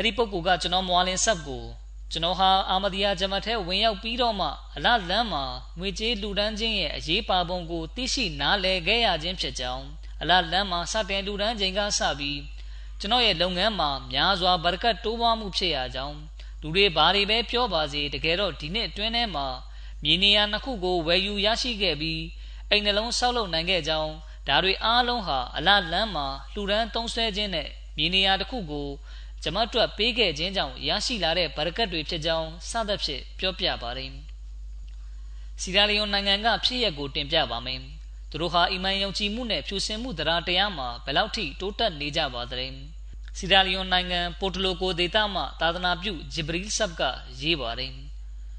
[0.00, 1.64] အဲ့ဒီပုဂ္ဂိုလ်ကကျွန်တော်မွာလင်ဆက်ကို
[2.12, 5.44] ကျွန်တော်ဟာအာမဒီယာဂျမတ်ထဲဝင်ရောက်ပြီးတော့မှအလလန်းမှာ
[5.78, 9.84] ငွေကြေးလူဒန်းခြင်းရဲ့အရေးပါပုံကိုသိရှိနားလည်ခဲ့ရခြင်းဖြစ်ကြောင်း
[10.22, 12.40] အလလန်းမှာစတင်လူဒန်းခြင်းကစပြီး
[13.00, 16.18] ကျွန်တော်ရဲ့လုပ်ငန်းမှာများစွာဘရကတ်တိုးပွားမှုဖြစ်ရကြောင်း
[16.60, 19.46] လူတွေဘာတွေပဲပြောပါစေတကယ်တော့ဒီနှစ်အတွင်းထဲမှာ
[20.04, 22.22] မြေနေရာနှစ်ခုကိုဝယ်ယူရရှိခဲ့ပြီး
[22.70, 24.12] အိမ်နှလုံးဆောက်လုပ်နိုင်ခဲ့ကြောင်း
[24.48, 28.88] ဒါတွေအားလုံးဟာအလလန်းမှာလှူဒန်းသုံးဆွဲခြင်းနဲ့မြေနေရာတစ်ခုကို
[29.42, 34.10] ဂျမတ်တွက်ပေးခဲ့ခြင်းကြောင့်ရရှိလာတဲ့ဗရကတ်တွေဖြစ်ကြောင်းစသဖြင့်ပြောပြပါတယ်။
[35.60, 37.80] စီရာလီယွန်နိုင်ငံကဖြစ်ရက်ကိုတင်ပြပါမယ်။
[38.30, 42.66] သူတို့ဟာအီမန်ယုံကြည်မှုနဲ့ဖြူစင်မှုတရားတရားမှာဘယ်လောက်ထိတိုးတက်နေကြပါသလဲ။
[43.38, 47.02] စီရာလီယွန်နိုင်ငံပိုတလိုကိုဒေသမှသာသနာပြုဂျီဘရီဆပ်က
[47.40, 47.92] ရေးပါတယ်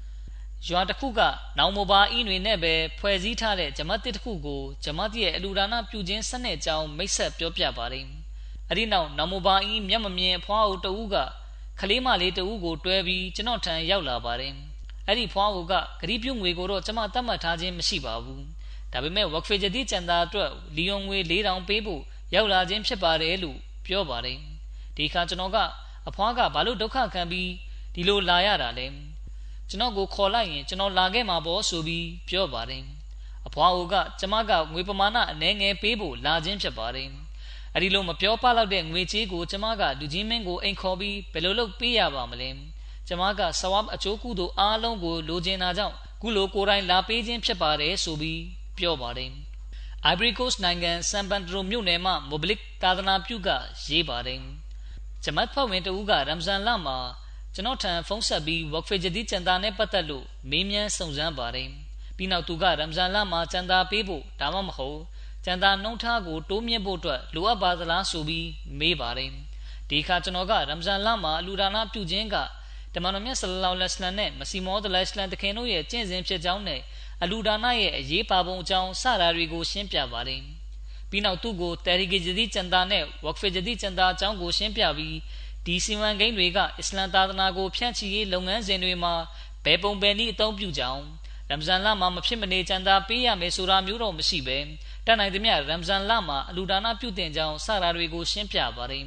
[0.66, 1.20] ။ရွာတစ်ခုက
[1.58, 8.06] နောင်မိုဘာအင်းတွေနဲ့ပဲဖွဲ့စည်းထားတဲ့ဂျမတ်တစ်ခုကိုဂျမတ်ရဲ့အလူဒါနာပြုခြင်းစနစ်အကြောင်းမိတ်ဆက်ပြောပြပါတယ်။
[8.72, 11.16] အဲ့ဒီနောက်နမိုဘာအင်းမျက်မမြင်ဖွားအိုတဦးက
[11.80, 14.52] ခလေးမလေးတဦးကိုတွဲပြီးကျွန်တော်ထံရောက်လာပါတယ်
[15.06, 18.44] အဲ့ဒီဖွားအိုကဂရီးပြုံငွေကိုတော့ကျွန်မတတ်မှတ်ထားခြင်းမရှိပါဘူး
[18.92, 22.02] ဒါပေမဲ့ဝက်ဖေဂျတီကျန်တာအတွက်လီယွန်ငွေ၄000ပေးဖို့
[22.34, 24.38] ရောက်လာခြင်းဖြစ်ပါတယ်လို့ပြောပါတယ်
[24.96, 25.58] ဒီခါကျွန်တော်က
[26.08, 27.50] အဖွားကဘာလို့ဒုက္ခခံပြီး
[27.94, 28.86] ဒီလိုလာရတာလဲ
[29.68, 32.82] ကျွန်တော်ကိုခေါ်လိုက်ရင်ကျွန်တော်လာခဲ့မှာပေါ့ဆိုပြီးပြောပါတယ်
[33.46, 37.08] အဖွားအိုကကျမကငွေပမာဏအနည်းငယ်ပေးဖို့လာခြင်းဖြစ်ပါတယ်
[37.74, 42.50] အဲ့ဒီလိုမပြောပလောက်တဲ့ငွေချေးကိုကျမကလူကြီးမင်းကိုအိမ်ခေါ်ပြီးဘယ်လိုလုပ်ပေးရပါမလဲ
[43.08, 48.40] ကျမကဆဝပ်အကျိုးကုသိုလ်အားလုံးကိုလိုချင်တာကြောင့်ကုလိုကိုယ်တိုင်လာပေးခြင်းဖြစ်ပါတယ်ဆိုပြီး
[48.78, 49.30] ပြောပါတယ်
[50.12, 53.48] Ivory Coast နိုင်ငံဆန်ပန်ဒရိုမြို့နယ်မှမိုဘလစ်သာသနာပြုက
[53.86, 54.40] ရေးပါတယ်
[55.24, 56.98] ဂျမတ်ဖွဲ့ဝင်တဦးကရမ်ဇန်လမှာ
[57.54, 61.68] ကျွန်တော်ထံဖုန်းဆက်ပြီး work for jadi ကျန်တာနဲ့ပတ်သက်လို့မေးမြန်းစုံစမ်းပါတယ်
[62.16, 64.98] ပြီးနောက်သူကရမ်ဇန်လမှာကျန်တာပေးဖို့ဒါမှမဟုတ်
[65.44, 69.30] ကျန်တာနှုံထားကို တိုးမြင့်ဖို့အတွက် လိုအပ်ပါသလားဆိုပြီး မေးပါတယ်
[69.90, 72.36] ဒီခါ ကျွန်တော်က ရမ်ဇန်လမှာ အလူဒါနာပြုခြင်းက
[72.94, 76.80] တမန်တော်မြတ် ဆလလောလဟ်အလัยဟ်နဲ့မစီမောဒလဟ်အလัยဟ်တခင်တို့ရဲ့ကျင့်စဉ်ဖြစ်ကြောင်းနဲ့
[77.22, 80.42] အလူဒါနာရဲ့အရေးပါပုံအကြောင်း စတာတွေကို ရှင်းပြပါတယ်
[81.10, 85.16] ပြီးနောက် သူ့ကိုတယ်ရီဂီဂျဒီကျန်တာနဲ့ဝက်ဖီဂျဒီကျန်တာအကြောင်းကို ရှင်းပြပြီး
[85.66, 89.14] ဒီစီမံကိန်းတွေက အစ္စလမ်သာသနာကို ဖြန့်ချီရေးလုပ်ငန်းစဉ်တွေမှာ
[89.64, 91.02] ဘယ်ပုံပဲနည်းအသုံးပြုကြောင်း
[91.52, 94.58] ရမ်ဇန်လမှာမဖြစ်မနေကျန်တာပေးရမယ်ဆိုတာမျိုးတော့မရှိပဲ
[95.06, 99.04] တတ်နိုင်သမျှရမ်ဇန်လမှာအလူဒါနာပြုတင်ကြောင်းစတာတွေကိုရှင်းပြပါတယ်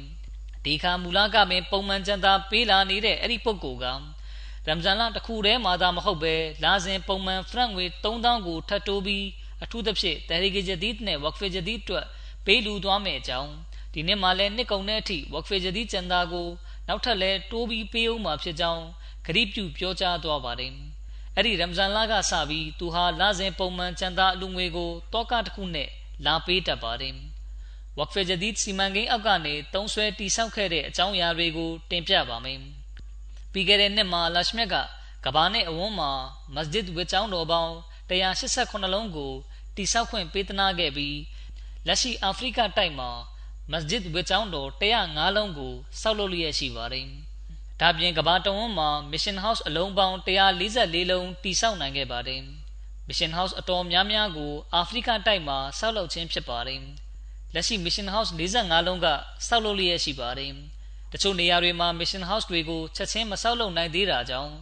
[0.64, 6.34] ဒီခါမူလကပင်ပုံမှန်ကျန်တာပေးလာနေတဲ့အဲ့ဒီပုဂ္ဂိုလ်ကရမ်ဇန်လတစ်ခုတည်းမှာသာမဟုတ်ပဲ
[6.64, 9.26] လာစဉ်ပုံမှန်ဖရန့်ငွေ3000ကိုထပ်တိုးပြီး
[9.62, 12.06] အထူးသဖြင့်တယ်ရီဂီဂျဒီဒ်နဲ့ဝက်ဖီဂျဒီဒ်အတွက်
[12.46, 13.52] ပေးလူသွားမယ်အကြောင်း
[13.92, 16.48] ဒီနှစ်မှာလည်းနှစ်ကုန်တဲ့အထိဝက်ဖီဂျဒီကျန်တာကို
[16.88, 18.84] နောက်ထပ်လဲတိုးပြီးပေးဦးမှာဖြစ်ကြောင်း
[19.26, 20.74] ဂရိပြုပြောကြားသွားပါတယ်
[21.36, 25.88] အဲ့ဒီရမ်ဇန်လကစပြီးသူဟာလစဉ်ပုံမှန်ကျန်တာအလူငွေကိုတောကတစ်ခုနဲ့
[26.24, 27.14] လာပေးတတ်ပါတယ်
[27.98, 32.58] ဝက်ဖေဂျဒီစီမံကိန်းအောက်ကနေတုံးဆွဲတိဆောက်ခဲ့တဲ့အကြောင်းအရာတွေကိုတင်ပြပါမယ်
[33.52, 34.76] ပြီးခဲ့တဲ့နှစ်မှာလရှမြက်က
[35.24, 36.10] ကဘာနဲ့အဝန်းမှာ
[36.54, 37.72] မစဂျစ်ဝစ်ကျောင်းတော်ပေါင်း
[38.08, 39.32] 188လုံးကို
[39.76, 41.18] တိဆောက်ခွင့်ပေးသနာခဲ့ပြီး
[41.86, 43.10] လက်ရှိအာဖရိကတိုက်မှာ
[43.72, 47.08] မစဂျစ်ဝစ်ကျောင်းတော်105လုံးကိုဆောက်လုပ်လျက်ရှိပါတယ်
[47.80, 52.42] ဒါပြင်ကဘာတဝန်းမှာ Mission House အလုံးပေါင်း144လုံးတည်ဆောက်နိုင်ခဲ့ပါတယ်။
[53.08, 56.80] Mission House အတော်များများကို အာဖရိကတိုက်မှာဆောက်လုပ်ခြင်းဖြစ်ပါတယ်။
[57.54, 59.06] လက်ရှိ Mission House 45လုံးက
[59.48, 60.52] ဆောက်လုပ်လျက်ရှိပါတယ်။
[61.12, 64.52] တချို့နေရာတွေမှာ Mission House တွေကိုချက်ချင်းမဆောက်လုပ်နိုင်သေးတာကြောင့်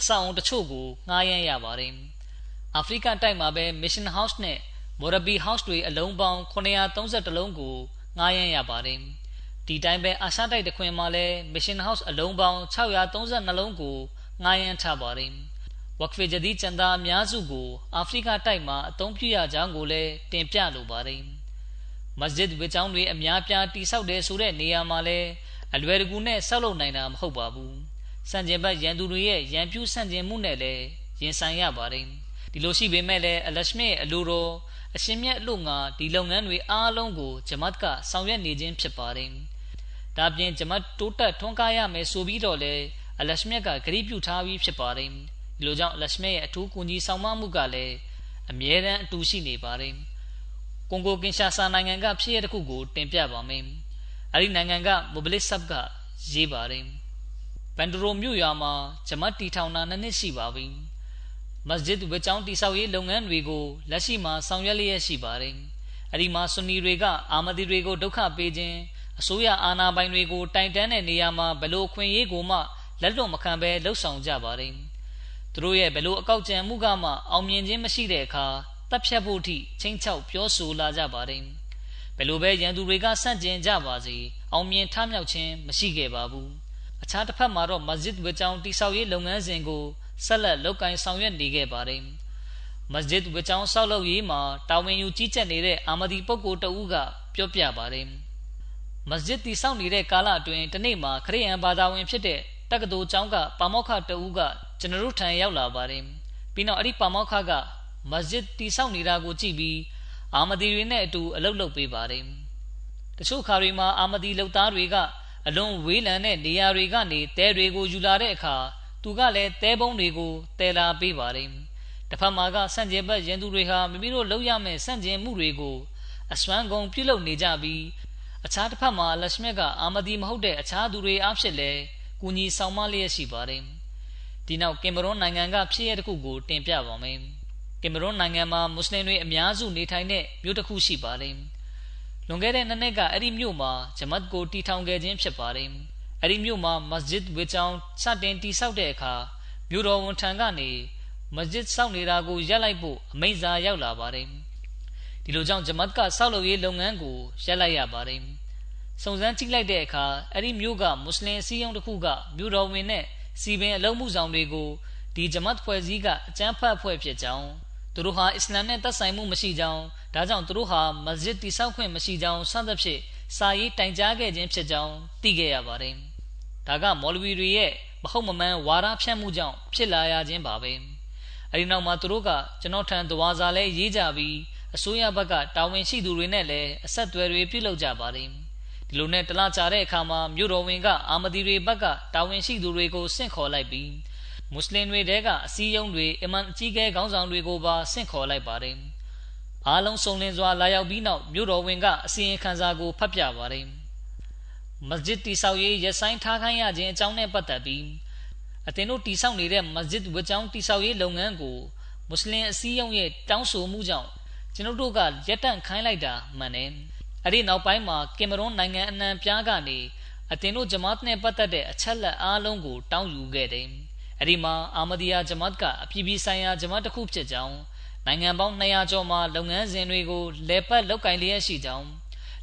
[0.00, 1.92] အဆောက်အုံတချို့ကိုငှားရမ်းရပါတယ်။
[2.76, 4.58] အာဖရိကတိုက်မှာပဲ Mission House နဲ့
[5.00, 7.76] Morabi House တွေအလုံးပေါင်း932လုံးကို
[8.18, 9.00] ငှားရမ်းရပါတယ်။
[9.68, 13.96] ဒီတိုင်းပဲအာရှတိုက်တခွင်မှာလည်း Mission House အလုံးပေါင်း632လုံးကို
[14.42, 15.32] ငှားရမ်းထားပါတယ်။
[16.00, 21.22] ဝက်ဖီဂျဒီချန်တာအများစုကို အာဖရိကတိုက်မှာအသုံးပြုရကြောင်းကိုလည်းတင်ပြလိုပါတယ်။
[22.20, 25.28] မစဂျစ်ဝေချောင်းတွေအများပြားတိဆောက်တယ်ဆိုတဲ့နေရာမှာလည်း
[25.74, 27.74] အလွယ်တကူနဲ့ဆောက်လုပ်နိုင်တာမဟုတ်ပါဘူး။
[28.30, 30.84] စံကျင်ဘတ်ရန်သူတွေရဲ့ရန်ပြူးဆန့်ကျင်မှုနဲ့လည်း
[31.20, 32.06] ရင်ဆိုင်ရပါတယ်
[32.52, 34.52] ဒီလိုရှိပေမဲ့လည်းအလရှမေအလိုတော်
[34.96, 39.30] အရှင်မြတ်အလို့ငါဒီလုပ်ငန်းတွေအားလုံးကို ဂျမတ်ကဆောင်ရွက်နေခြင်းဖြစ်ပါတယ်
[40.16, 42.74] ဒါပြင်ဂျမတ်တိုးတက်ထွန်းကားရမယ်ဆိုပြီးတော့လေ
[43.20, 45.10] အလရှမြတ်ကဂရိပြုထားပြီးဖြစ်ပါတယ်
[45.58, 47.94] ဒီလိုကြောင့်အလရှမြတ်ရဲ့အထူးကူညီဆောင်မမှုကလည်း
[48.50, 49.94] အမြဲတမ်းအတူရှိနေပါတယ်
[50.90, 53.64] ကွန်ဂိုကင်ရှာဆာနိုင်ငံကဖြစ်ရတဲ့ခုကိုတင်ပြပါမယ်
[54.34, 55.72] အဲဒီနိုင်ငံကမိုဘလစ်ဆပ်က
[56.32, 56.84] ရေးပါတယ်
[57.76, 58.72] ဘန်ဒရိုမြို့ရွာမှာ
[59.08, 60.66] ဂျမတ်တီထောင်တာနှစ်နှစ်ရှိပါပြီ
[61.68, 65.54] မစဂျစ်ဝေချောင်းတိဆောက်ရေးလုပ်ငန်းတွေကိုလက်ရှိမှာဆောင်ရွက်လျက်ရှိပါတယ်
[66.12, 68.76] အဲဒီမှာဆွန်နီတွေကအာမဒီတွေကိုဒုက္ခပေးခြင်း
[69.20, 72.58] အစိုးရအာဏာပိုင်တွေကိုတိုင်တန်းတဲ့နေရာမှာဘလို့ခွင့်ရေးကိုမှ
[73.02, 74.72] လက်လွတ်မခံဘဲလှုပ်ဆောင်ကြပါတယ်
[75.52, 78.46] သူတို့ရဲ့ဘလို့အကောက်ကြံမှုကမှအောင်မြင်ခြင်းမရှိတဲ့အခါ
[78.90, 81.42] တပ်ဖြတ်ဖို့ထိချင်းချောက်ပြောဆိုလာကြပါတယ်
[82.16, 84.16] ဘယ်လိုပဲရန်သူတွေကစန့်ကျင်ကြပါစေ
[84.52, 86.50] အောင်မြင်ထမြောက်ခြင်းမရှိခဲ့ပါဘူး
[87.02, 89.84] အခြားတစ်ဖက်မှာတော့မစဂျစ်ဝေချောင်းတိဆောက်ရေးလုပ်ငန်းစဉ်ကို
[90.24, 92.02] ဆက်လက်လုပ်ကိုင်ဆောင်ရွက်နေခဲ့ပါတယ်
[92.92, 96.94] မစဂျစ်ဝေချောင်းဆောက်လုပ်ရေးမှာတာဝန်ယူကြီးကြပ်နေတဲ့အာမဒီပုဂ္ဂိုလ်တဦးက
[97.34, 98.25] ပြောပြပါတယ်
[99.10, 102.40] မစဂျစ်တိဆောက်နေတဲ့ကာလအတွင်းတနေ့မှာခရိယန်ဘာသာဝင်ဖြစ်တဲ့
[102.70, 104.40] တက္ကသိုလ်ကျောင်းကပါမောက္ခတဦးက
[104.80, 106.02] ကျွန်တော်တို့ထံရောက်လာပါတယ်
[106.54, 107.52] ပြီးနောက်အဲ့ဒီပါမောက္ခက
[108.10, 109.78] မစဂျစ်တိဆောက်နေတာကိုကြည့်ပြီး
[110.34, 112.22] အာမဒီတွေနဲ့အတူအလုပ်လုပ်ပေးပါတယ်
[113.18, 114.96] တချို့ခါတွေမှာအာမဒီလုပ်သားတွေက
[115.46, 118.56] အလွန်ဝေးလံတဲ့နေရာတွေကနေတဲတွေကိုယူလာတဲ့အခါ
[119.02, 121.48] သူကလည်းတဲပုံးတွေကိုတဲလာပေးပါတယ်
[122.10, 125.76] တစ်ဖက်မှာကစန့်ကျင်ဘက်ရန်သူတွေဟာမိမိတို့လုပ်ရမယ့်စန့်ကျင်မှုတွေကို
[126.32, 127.82] အစွမ်းကုန်ပြုလုပ်နေကြပြီး
[128.46, 131.80] အခြားတစ်ဖက်မှာ လက်ရှမြက်က အာမဒီမဟုတ်တဲ့ အခြားသူတွေအားဖြင့်လည်း
[132.20, 133.62] ကူညီဆောင်မလျက်ရှိပါတယ်
[134.46, 137.18] ဒီနောက် ကင်မရွန်နိုင်ငံက ဖြစ်ရတဲ့ခုကို တင်ပြပါမယ်
[137.82, 141.34] ကင်မရွန်နိုင်ငံမှာ မွတ်စလင်တွေအများစုနေထိုင်တဲ့ မြို့တစ်ခုရှိပါတယ်
[142.28, 145.68] လွန်ခဲ့တဲ့ နှစ်နှစ်က အဲ့ဒီမြို့မှာ ဂျမတ်ကိုတီထောင်ခဲ့ခြင်းဖြစ်ပါတယ်
[146.22, 149.14] အဲ့ဒီမြို့မှာ မစဂျစ်ဝေချောင်း စတင်တီဆောက်တဲ့အခါ
[149.70, 150.70] မြို့တော်ဝန်ထံကနေ
[151.34, 154.26] မစဂျစ်ဆောက်နေတာကို ရပ်လိုက်ဖို့ အမိန့်စာရောက်လာပါတယ်
[155.24, 158.20] ဒီလိုကြောင့် ဂျမတ်က ဆောက်လုပ်ရေးလုပ်ငန်းကို ရပ်လိုက်ရပါတယ်
[159.02, 163.04] စုံစမ်းကြည့်လိုက်တဲ့အခါ အဲ့ဒီမြို့က မွတ်စလင်အစည်းအရုံးတစ်ခုက မြို့တော်ဝင်နဲ့
[163.40, 164.68] စီပင်အလုံးမှုဆောင်တွေကို
[165.14, 167.48] ဒီဂျမတ်ဖွဲ့စည်းက အကြမ်းဖက်အဖွဲ့ဖြစ်ကြောင်း
[167.94, 169.82] သူတို့ဟာ အစ္စလာမ်နဲ့ သက်ဆိုင်မှုမရှိကြောင်း
[170.14, 173.00] ဒါကြောင့် သူတို့ဟာ မစဂျစ်တိဆောက်ခွင့်မရှိကြောင်း စသဖြင့်
[173.36, 175.94] စာရေးတိုင်ကြားခဲ့ခြင်းဖြစ်ကြောင်း သိခဲ့ရပါတယ်။
[176.66, 177.72] ဒါက မော်လဝီတွေရဲ့
[178.02, 180.72] မဟုတ်မမှန် ဝါဒဖြန့်မှုကြောင့် ဖြစ်လာရခြင်းပါပဲ။
[181.52, 182.30] အဲဒီနောက်မှာ သူတို့က
[182.60, 184.36] ကျွန်တော်ထံသဝါစာလဲရေးကြပြီး
[184.74, 188.30] အစိုးရဘက်က တာဝန်ရှိသူတွေနဲ့လည်း အဆက်အသွယ်တွေ ပြုလုပ်ကြပါတယ်။
[188.96, 191.84] ဒီလိုနဲ့တလားကြတဲ့အခါမှာမြို့တော်ဝင်ကအာမဒီတွေဘက်က
[192.14, 193.90] တာဝန်ရှိသူတွေကိုဆင့်ခေါ်လိုက်ပြီး
[194.52, 198.76] မွတ်စလင်တွေတဲကအစည်းအရုံးတွေအမှန်အကြီးကဲခေါင်းဆောင်တွေကိုပါဆင့်ခေါ်လိုက်ပါတယ်။
[199.66, 203.64] အားလုံးစုံလင်စွာလာရောက်ပြီးနောက်မြို့တော်ဝင်ကအစီရင်ခံစာကိုဖတ်ပြပါတယ်။
[204.88, 207.84] မစဂျစ်တိဆောက်ရေးရဆိုင်ထားခိုင်းရခြင်းအကြောင်းနဲ့ပတ်သက်ပြီး
[208.68, 211.56] အသင်တို့တိဆောက်နေတဲ့မစဂျစ်ဝကြောင်းတိဆောက်ရေးလုပ်ငန်းကို
[212.08, 214.08] မွတ်စလင်အစည်းအရုံးရဲ့တောင်းဆိုမှုကြောင့်
[214.54, 216.72] ကျွန်တော်တို့ကရက်တန့်ခိုင်းလိုက်တာမှန်တယ်။
[217.26, 219.78] အဲ့ဒီနောက်ပိုင်းမှာကင်မရွန်နိုင်ငံအနှံပြားကနေ
[220.32, 223.66] အသင်တို့ဂျမတ်နဲ့ပတ်သက်တဲ့အချက်လက်အားလုံးကိုတောင်းယူခဲ့တယ်။
[224.20, 227.56] အဲ့ဒီမှာအာမဒီယာဂျမတ်ကအပြည်ပြည်ဆိုင်ရာဂျမတ်တစ်ခုဖြစ်ကြောင်း
[228.06, 231.86] နိုင်ငံပေါင်း200ကျော်မှလုပ်ငန်းစဉ်တွေကိုလဲပတ်လုပ်ကင်လျက်ရှိကြောင်း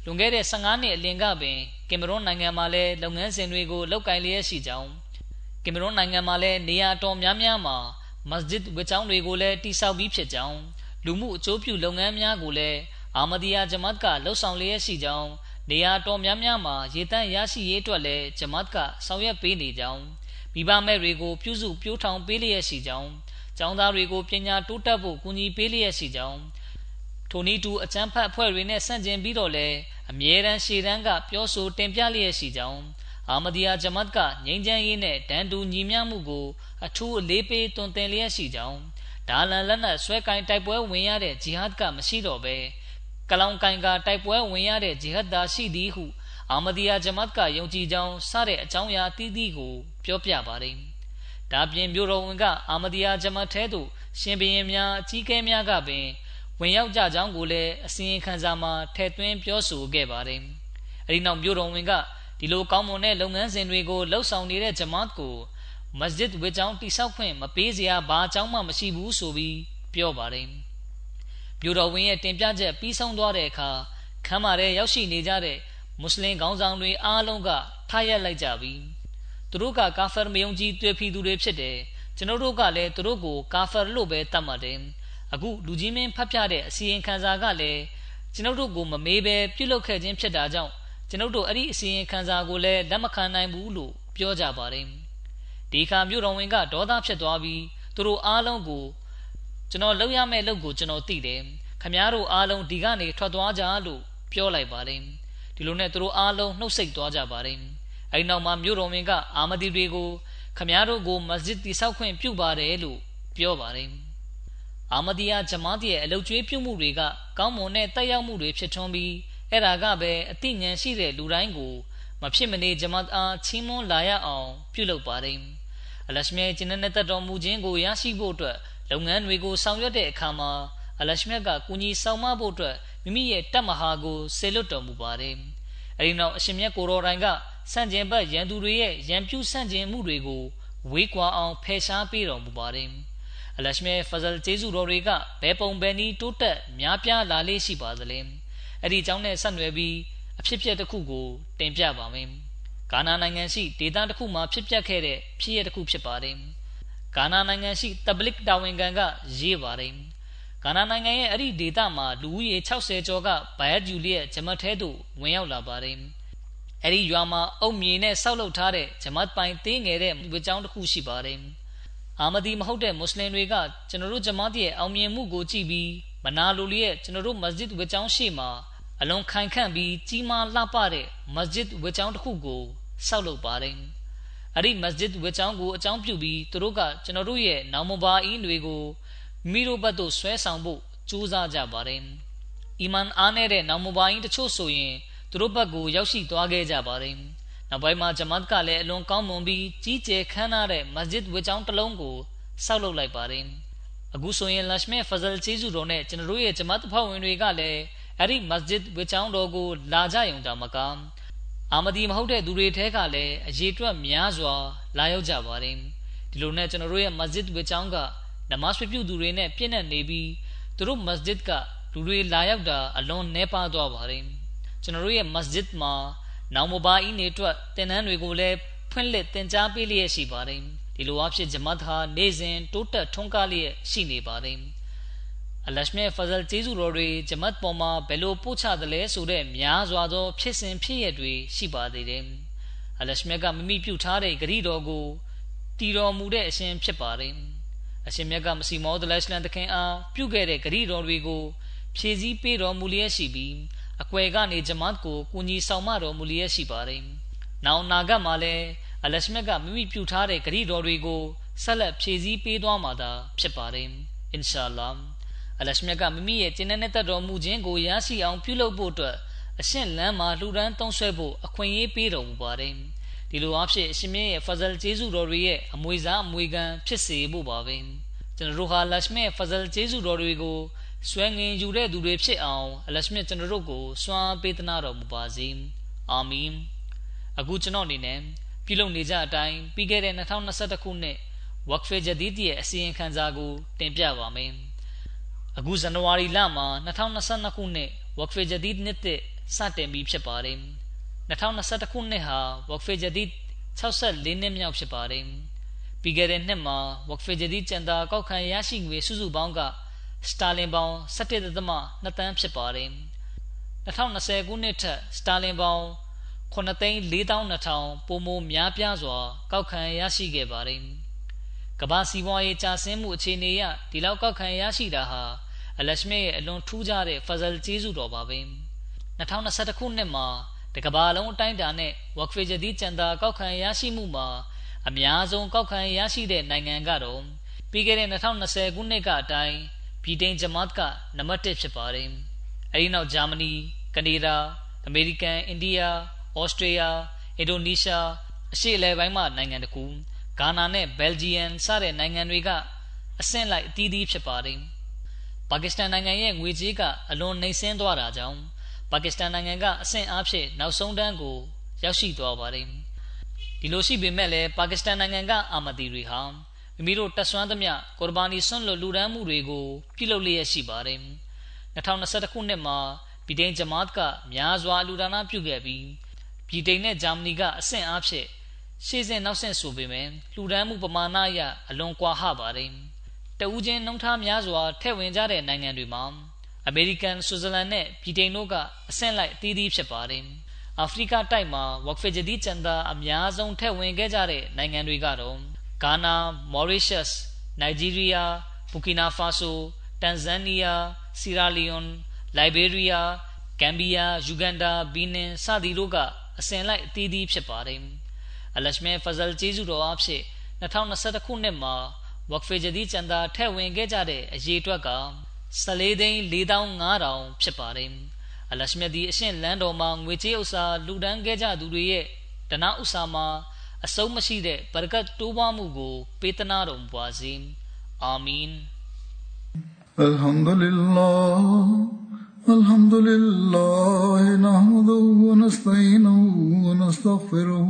[0.04, 1.58] လွန်ခဲ့တဲ့15နှစ်အလင်ကပင်
[1.88, 4.90] ကင်မရွန်နိုင်ငံမှာလည်းလုပ်ငန်းစဉ်တွေကိုလုပ်ကင်လျက်ရှိကြောင်း
[5.64, 7.76] ကင်မရွန်နိုင်ငံမှာလည်းနေရာတော်များများမှာ
[8.30, 10.58] မစဂျစ်ဝကျောင်းတွေကိုလည်းတိစောက်ပြီးဖြစ်ကြောင်း
[11.04, 12.78] လူမှုအကျိုးပြုလုပ်ငန်းများကိုလည်း
[13.18, 15.30] အာမဒီယာဂျမတ်ကလှုပ်ဆောင်လျက်ရှိကြောင်း
[15.70, 20.02] နေရာတော်များများမှာရေတန့်ရရှိရေးအတွက်လည်းဂျမတ်ကဆောင်ရွက်ပေးနေကြောင်း
[20.54, 23.10] မိဘမဲ့တွေကိုပြုစုပြိုးထောင်ပေးလျက်ရှိကြောင်း
[23.58, 26.40] ကျောင်းသားတွေကိုပညာတိုးတက်ဖို့ကူညီပေးလျက်ရှိကြောင်း
[27.30, 29.76] ထိုနည်းတူအကျန်းဖတ်အဖွဲ့တွေနဲ့ဆန့်ကျင်ပြီးတော့လည်း
[30.10, 32.82] အမြဲတမ်းရှေ့တန်းကပြောဆိုတင်ပြလျက်ရှိကြောင်း
[33.30, 36.46] အာမဒီယာဂျမတ်ကငြိမ်းချမ်းရေးနဲ့တန်တူညီမျှမှုကို
[36.84, 38.80] အထူးအလေးပေးတွင်တင်လျက်ရှိကြောင်း
[39.28, 42.56] ဒါလန်လက်နက်ဆွဲကင်တိုက်ပွဲဝင်ရတဲ့ဂျီဟတ်ကမရှိတော့ဘဲ
[43.30, 46.04] ကလောင်ကင်ကတိုက်ပွဲဝင်ရတဲ့ဂျီဟတ်သာရှိသည်ဟု
[46.50, 50.76] အာမဒီယာဂျမတ်ကယုံကြည်ကြောင်းစတဲ့အကြောင်းအရာတည်တည်ကို ပြောပြပါတယ်။
[51.52, 53.88] ဒါပြင်မြို့တော်ဝင်ကအာမဒီယာဂျမတ်ထဲသို့
[54.20, 56.06] ရှင်ဘရင်များအကြီးအကဲများကပင်
[56.60, 60.40] ဝင်ရောက်ကြကြောင်းကိုလည်းအစီရင်ခံစာမှာထည့်သွင်းပြောဆိုခဲ့ပါတယ်။
[61.06, 61.92] အဲဒီနောက်မြို့တော်ဝင်က
[62.38, 65.34] ဒီလိုကောင်းမွန်တဲ့လုပ်ငန်းစဉ်တွေကိုလှုပ်ဆောင်နေတဲ့ဂျမတ်ကို
[66.00, 69.56] မစဂျစ်ဝေကျောင်းတိဆောက်ခွင့်မပေးစရာဘာအကြောင်းမှမရှိဘူးဆိုပြီး
[69.94, 70.48] ပြောပါတယ်။
[71.64, 73.70] မြို့တော်ဝင်ရဲ့တင်ပြချက်ပြီးဆုံးသွားတဲ့အခါ
[74.26, 75.58] ခမ်းမာတဲ့ရောက်ရှိနေကြတဲ့
[76.00, 77.50] မွတ်စလင်ခေါင်းဆောင်တွေအားလုံးက
[77.90, 78.80] ထားရက်လိုက်ကြပြီး
[79.50, 81.76] သူတို့ကကာဖာမယုံကြည်တွေ့ဖီသူတွေဖြစ်တယ်
[82.16, 84.78] ကျွန်တော်တို့ကလည်းသူတို့ကိုကာဖာလို့ပဲတတ်မှတ်တယ်
[85.32, 87.80] အခုလူကြီးမင်းဖတ်ပြတဲ့အစီရင်ခံစာကလည်း
[88.34, 90.72] ကျွန်တော်တို့ကိုမမေးပဲပြုလုပ်ခဲ့ခြင်းဖြစ်တာကြောင့်
[91.10, 94.98] ကျွန်တော်တို့အဲ့ဒီအစီရင်ခံစာကိုလည်းလက်မခံနိုင်ဘူးလို့ပြောကြပါတယ်ဒီ
[95.72, 97.62] ဒီခါမြို့တော်ဝင်ကဒေါသဖြစ်သွားပြီး
[97.94, 98.84] သူတို့အားလုံးကို
[99.74, 101.40] ကျွန်တော်လုပ်ရမယ့်လုပ်ကိုကျွန်တော်သိတယ်
[101.82, 104.00] ခမားတို့အားလုံးဒီကနေထွက်သွားကြလို့
[104.32, 105.00] ပြောလိုက်ပါတယ်
[105.56, 107.58] ဒီလိုနဲ့သူတို့အားလုံးနှုတ်ဆက်သွားကြပါတယ်
[108.12, 110.08] အဲဒီနောက်မှာမြို့တော်ဝင်ကအာမဒီတွေကို
[110.58, 112.98] ခမားတို့ကိုမစဂျစ်တိဆောက်ခွင့်ပြုပါတယ်လို့
[113.36, 113.90] ပြောပါတယ်
[114.92, 117.00] အာမဒီယာဂျမားတီရဲ့အလုတ်ကျွေးပြုမှုတွေက
[117.38, 119.12] ကောင်းမွန်တဲ့တက်ရောက်မှုတွေဖြစ်ထွန်းပြီး
[119.50, 121.74] အဲ့ဒါကပဲအသိဉာဏ်ရှိတဲ့လူတိုင်းကို
[122.22, 125.38] မဖြစ်မနေဂျမတ်အားချီးမွမ်းလာရအောင်ပြုလုပ်ပါတယ်
[126.08, 128.56] အလရှမြဲကျင်းတဲ့တတ်တော်မူခြင်းကိုရရှိဖို့အတွက်
[128.90, 130.50] လုပ်ငန်းတွေကိုဆောင်ရွက်တဲ့အခါမှာ
[131.00, 135.36] အလရှမြတ်ကကူညီဆောင်မဖို့အတွက်မိမိရဲ့တပ်မဟာကိုဆေလွတ်တော်မူပါတယ်
[135.98, 137.26] အဲဒီနောက်အရှင်မြတ်ကိုရောတိုင်းက
[137.72, 140.42] စန့်ကျင်ဘက်ရန်သူတွေရဲ့ရန်ပြုစန့်ကျင်မှုတွေကို
[140.92, 142.90] ဝေးကွာအောင်ဖယ်ရှားပေးတော်မူပါတယ်
[143.56, 145.10] အလရှမြဲဖဇလ်ကျေးဇူးတော်တွေက
[145.42, 148.18] ဘဲပုံဘဲနီးတိုးတက်များပြားလာလေးရှိပါသလဲ
[148.82, 149.96] အဲ့ဒီအကြောင်းနဲ့ဆက်နွယ်ပြီး
[150.40, 151.26] အဖြစ်အပျက်တစ်ခုကို
[151.58, 152.28] တင်ပြပါမယ်။
[152.92, 156.38] ဂါနာနိုင်ငံရှိဒေသတစ်ခုမှာဖြစ်ပျက်ခဲ့တဲ့ဖြစ်ရပ်တစ်ခုဖြစ်ပါတယ်။
[157.16, 159.00] ဂါနာနိုင်ငံရှိတဘလစ်တာဝန်ခံက
[159.38, 159.92] ရေးပါတယ်။
[160.64, 165.96] ဂါနာနိုင်ငံရဲ့အဲ့ဒီဒေသမှာလူဦးရေ60ကျော်ကဘိုင်ယက်ဂျူလီရဲ့ဂျမတ်ထဲသို့ဝင်ရောက်လာပါတယ်။
[166.82, 171.38] အဲ့ဒီရွာမှာအုတ်မြေနဲ့ဆောက်လုပ်ထားတဲ့ဂျမတ်ပိုင်သေးငယ်တဲ့ဝကျောင်းတစ်ခုရှိပါတယ်။
[172.20, 173.54] အာမဒီမဟုတ်တဲ့မွတ်စလင်တွေက
[173.90, 175.90] ကျွန်တော်တို့ဂျမတ်ရဲ့အောင်မြင်မှုကိုကြည့်ပြီး
[176.24, 178.50] မနာလိုလျက်ကျွန်တော်တို့မစဂျစ်ဝကျောင်းရှိမှာ
[179.00, 182.62] အလွန်ခိုင်ခန့်ပြီးကြီးမားလှပတဲ့မစဂျစ်ဝကျောင်းတစ်ခုကို
[183.06, 183.78] ဆောက်လုပ်ပါတယ်။
[184.56, 188.82] အဲ့ဒီမစဂျစ်ဝကျောင်းကိုအကြောင်းပြုပြီးသူတို့ကကျွန်တော်တို့ရဲ့နောင်မဘာအင်းတွေကို
[189.50, 190.80] မိတို့ဘက်သို့ဆွဲဆောင်ဖို့
[191.10, 192.00] ကြိုးစားကြပါတယ်။
[192.80, 194.94] အီမန်အားနဲ့တဲ့နောင်မဘာအင်းတချို့ဆိုရင်
[195.30, 197.14] သူတို့ဘက်ကိုရောက်ရှိသွားခဲ့ကြပါတယ်။
[197.70, 202.16] နောက်ပိုင်းမှာဂျမတ်ကလည်းအလွန်ကောင်းမွန်ပြီးကြီးကျယ်ခမ်းနားတဲ့မစဂျစ်ဝကျောင်းတစ်လုံးကို
[202.64, 203.44] ဆောက်လုပ်လိုက်ပါတယ်။
[204.14, 207.80] အခုဆိုရင်လရှမဲဖဇလ်ချီဇူတော်နဲ့ကျွန်တော်တို့ရဲ့ဂျမတ်ဖောက်ဝင်တွေကလည်း
[208.18, 210.78] အဲ့ဒီမစဂျစ်ဝချောင်းတော်ကိုလာကြယုံတာမက
[211.74, 214.54] အာမဒီမဟုတ်တဲ့သူတွေထဲကလည်းအရေးတွက်များစွာ
[214.98, 215.76] လာရောက်ကြပါတယ်
[216.30, 217.96] ဒီလိုနဲ့ကျွန်တော်တို့ရဲ့မစဂျစ်ဝချောင်းက
[218.50, 220.30] နမတ်ပြုသူတွေနဲ့ပြည့်နေနေပြီး
[220.76, 221.50] သူတို့မစဂျစ်က
[221.92, 224.22] လူတွေလာရောက်တာအလွန်နှဲပါသွားပါတယ်
[224.82, 225.92] ကျွန်တော်တို့ရဲ့မစဂျစ်မှာ
[226.54, 228.56] နောင်မဘာအီနေအတွက်တင်နန်းတွေကိုလည်း
[228.90, 230.60] ဖွင့်လှစ်တင် जा ပေးလျက်ရှိပါတယ်
[230.96, 234.58] ဒီလိုအဖြစ်ဂျမတ်ဟာနေ့စဉ်တိုးတက်ထွန်းကားလျက်ရှိနေပါတယ်
[235.68, 242.24] အလရှမြဲဖဇလ်ကျေးဇူးတော်တွေဂျမတ်ပေါ်မှာဘယ်လိုပို့ချသလဲဆိုတဲ့များစွာသော ဖြစ်စဉ်ဖြစ်ရတွေရှိပါသေးတယ်။
[243.00, 245.06] အလရှမြဲကမိမိပြုထားတဲ့ဂရီတော်ကို
[245.78, 247.34] တည်တော်မူတဲ့အရှင်ဖြစ်ပါတယ်။
[248.06, 251.42] အရှင်မြတ်ကမစီမောဒလရှလန်တခင်အားပြုခဲ့တဲ့ဂရီတော်တွေကို
[251.96, 253.54] ဖြည့်ဆည်းပေးတော်မူလျက်ရှိပြီး
[254.02, 257.02] အကွယ်ကနေဂျမတ်ကိုကူညီဆောင်မတော်မူလျက်ရှိပါတယ်။
[257.66, 258.66] နောင်နာဂတ်မှာလည်း
[259.04, 261.22] အလရှမြတ်ကမိမိပြုထားတဲ့ဂရီတော်တွေကို
[261.62, 263.88] ဆက်လက်ဖြည့်ဆည်းပေးသွားမှာသာဖြစ်ပါတယ်။
[264.32, 264.98] အင်ရှာအလ္လာဟ်
[265.60, 269.16] အလရှမြတ်ကမိမိရဲ့ကျင့်တဲ့တတ်တော်မူခြင်းကိုရရှိအောင်ပြုလုပ်ဖို့အတွက်
[269.60, 272.74] အရှင်းလမ်းမှာလှူဒန်းသုံးဆွဲဖို့အခွင့်အရေးပေးတော်မူပါတယ်
[273.30, 277.76] ဒီလိုအဖြစ်အရှင်မြတ်ရဲ့ဖဇလ်ကျေးဇူးတော်တွေရဲ့အမွေစားအမွေခံဖြစ်စေဖို့ပါပဲ
[278.36, 280.58] ကျွန်တော်တို့ဟာလရှမြတ်ဖဇလ်ကျေးဇူးတော်တွေကို
[281.10, 285.48] ဆွဲငင်ယူတဲ့သူတွေဖြစ်အောင်အလရှမြတ်ကျွန်တော်တို့ကိုစွမ်းပေးသနာတော်မူပါစေ
[286.10, 286.52] အာမင်
[287.38, 288.18] အခုကျွန်တော်အနေနဲ့
[288.66, 291.16] ပြုလုပ်နေကြအတိုင်းပြီးခဲ့တဲ့2021ခုနှစ်
[291.70, 294.52] ဝက်ဖေဂျဒီတီရဲ့အစီရင်ခံစာကိုတင်ပြပါမယ်
[295.58, 299.20] အခုဇန်နဝါရီလမှာ2022ခုနှစ်ဝက်ဖေဂျဒီဒ်နှစ်သစ်
[299.56, 300.58] စတင်ပြီးဖြစ်ပါတယ်
[301.30, 302.38] 2021ခုနှစ်ဟာ
[302.70, 303.30] ဝက်ဖေဂျဒီဒ်
[303.80, 305.24] 64နှစ်မြောက်ဖြစ်ပါတယ်
[306.02, 306.78] ပြီးခဲ့တဲ့နှစ်မှာ
[307.08, 309.60] ဝက်ဖေဂျဒီဒ်ကျန်တာကောက်ခံရရှိငွေစုစုပေါင်းက
[310.28, 311.28] စတာလင်ပေါင်17.2
[312.18, 312.90] တန်းဖြစ်ပါတယ်
[313.86, 315.82] 2020ခုနှစ်ထက်စတာလင်ပေါင်
[316.54, 319.18] 9သိန်း4200ပိုမိုများပြားစွာ
[319.52, 320.80] ကောက်ခံရရှိခဲ့ပါတယ်
[321.80, 325.22] ကမ္ဘာစီးပွားရေးကျဆင်းမှုအခြေအနေအရဒီလောက်ကောက်ခံရရှိတာဟာ
[325.80, 328.38] အလရှမေရဲ့အလွန်ထူးခြားတဲ့ဖဇလ်ကျေးဇူးတော်ပါပဲ
[329.18, 330.26] 2021ခုနှစ်မှာ
[330.74, 334.26] တကဘာလုံးအတိုင်းအတာနဲ့ဝက်ဖေဂျဒီကျန်တာကောက်ခံရရှိမှုမှာ
[334.88, 337.20] အများဆုံးကောက်ခံရရှိတဲ့နိုင်ငံကတော့
[337.70, 339.58] ပြီးခဲ့တဲ့2020ခုနှစ်ကအတိုင်း
[340.04, 340.80] ဗြိတိန်ဂျမတ်က
[341.16, 342.08] နံပါတ်1ဖြစ်ပါတယ်
[342.72, 343.52] အဲဒီနောက်ဂျာမနီ
[343.94, 344.36] ကနေဒါ
[344.86, 345.80] အမေရိကန်အိန္ဒိယ
[346.38, 346.84] ဩစတြေးလျ
[347.38, 348.08] အင်ဒိုနီးရှား
[348.54, 349.84] အရှေ့အလယ်ပိုင်းမှနိုင်ငံတကူ
[350.40, 352.50] ဂါနာနဲ့ဘယ်လ်ဂျီယံစတဲ့နိုင်ငံတွေက
[353.20, 354.58] အဆင့်လိုက်အသီးသီးဖြစ်ပါတယ်
[355.50, 358.38] ပါကစ္စတန်နိုင်ငံရဲ့ငွေကြေးကအလွန်နှိမ့်ဆင်းသွားတာကြောင့်
[358.90, 361.36] ပါကစ္စတန်နိုင်ငံကအဆင့်အားဖြင့်နောက်ဆုံးတန်းကို
[361.84, 362.66] ရောက်ရှိသွားပါတယ်
[363.60, 366.20] ဒီလိုရှိပေမဲ့လည်းပါကစ္စတန်နိုင်ငံကအာမဒီတွေဟာ
[366.76, 369.66] မိမိတို့တက်ဆွမ်းသမျှကော်ဘာနီဆွန့်လွတ်လူဒန်းမှုတွေကို
[369.96, 371.00] ပြုလုပ်လျက်ရှိပါတယ်
[371.74, 372.78] 2021ခုနှစ်မှာ
[373.26, 373.98] ဗြိတိန်ဂျမတ်က
[374.32, 375.84] များစွာလူဒါနာပြုခဲ့ပြီး
[376.48, 378.26] ဗြိတိန်နဲ့ဂျာမနီကအဆင့်အားဖြင့်
[378.86, 381.40] ရှေ့ဆင့်နောက်ဆင့်ဆိုပေမဲ့လူဒန်းမှုပမာဏအရ
[381.70, 382.70] အလွန်ကွာဟပါတယ်
[383.40, 386.04] တဦးချင်းနှုံထားများစွာထည့်ဝင်ကြတဲ့နိုင်ငံတွေမှာ
[386.68, 388.54] အမေရိကန်ဆွစ်ဇာလန်နဲ့ဗြိတိန်တို့က
[388.90, 390.24] အဆင့်လိုက်အသီးသီးဖြစ်ပါတယ်
[390.80, 395.36] အာဖရိကတိုက်မှာဝက်ဖီဂျဒီချန်တာအများဆုံးထည့်ဝင်ခဲ့ကြတဲ့နိုင်ငံတွေကတော့
[395.82, 396.14] ဂါနာ
[396.52, 397.06] မော်ရီရှပ်
[397.60, 398.34] နိုင်ဂျီးရီးယား
[398.70, 399.58] ဘူကီနာဖာဆို
[400.02, 400.84] တန်ဇန်နီးယား
[401.20, 401.86] စီရာလီယွန်
[402.36, 403.10] လိုက်ဘေးရီးယား
[403.60, 405.96] ဂမ်ဘီယာယူဂန်ဒါဘီနင်စသည်တို့က
[406.38, 407.80] အစဉ်လိုက်အသီးသီးဖြစ်ပါတယ်
[408.56, 410.22] အလရှမဲဖဇလ်ဂျေဇူတော်အဖြစ်
[410.62, 411.74] 2021ခုနှစ်မှာ
[412.31, 414.89] ဝက်ဖေဂျဒီချန်တာထည့်ဝင်ခဲ့ကြတဲ့အရေးအတွက်က
[415.63, 417.91] 14သိန်း4500ဖြစ်ပါတယ်
[418.51, 422.05] အလရှမြတ်ဒီအရှင်လန်းတော်မှာငွေကြေးဥစ္စာလူဒန်းခဲ့ကြသူတွေရဲ့
[422.51, 423.27] ဒနာဥစ္စာမှာ
[423.85, 427.33] အဆုံးမရှိတဲ့ဘရကတ်တိုးပွားမှုကိုပေးသနာတော်မူပါစေ
[428.03, 428.51] အာမင်
[430.09, 431.43] الحمد لله
[432.55, 436.17] الحمد لله نحمده ونستعينه
[436.65, 437.69] ونستغفره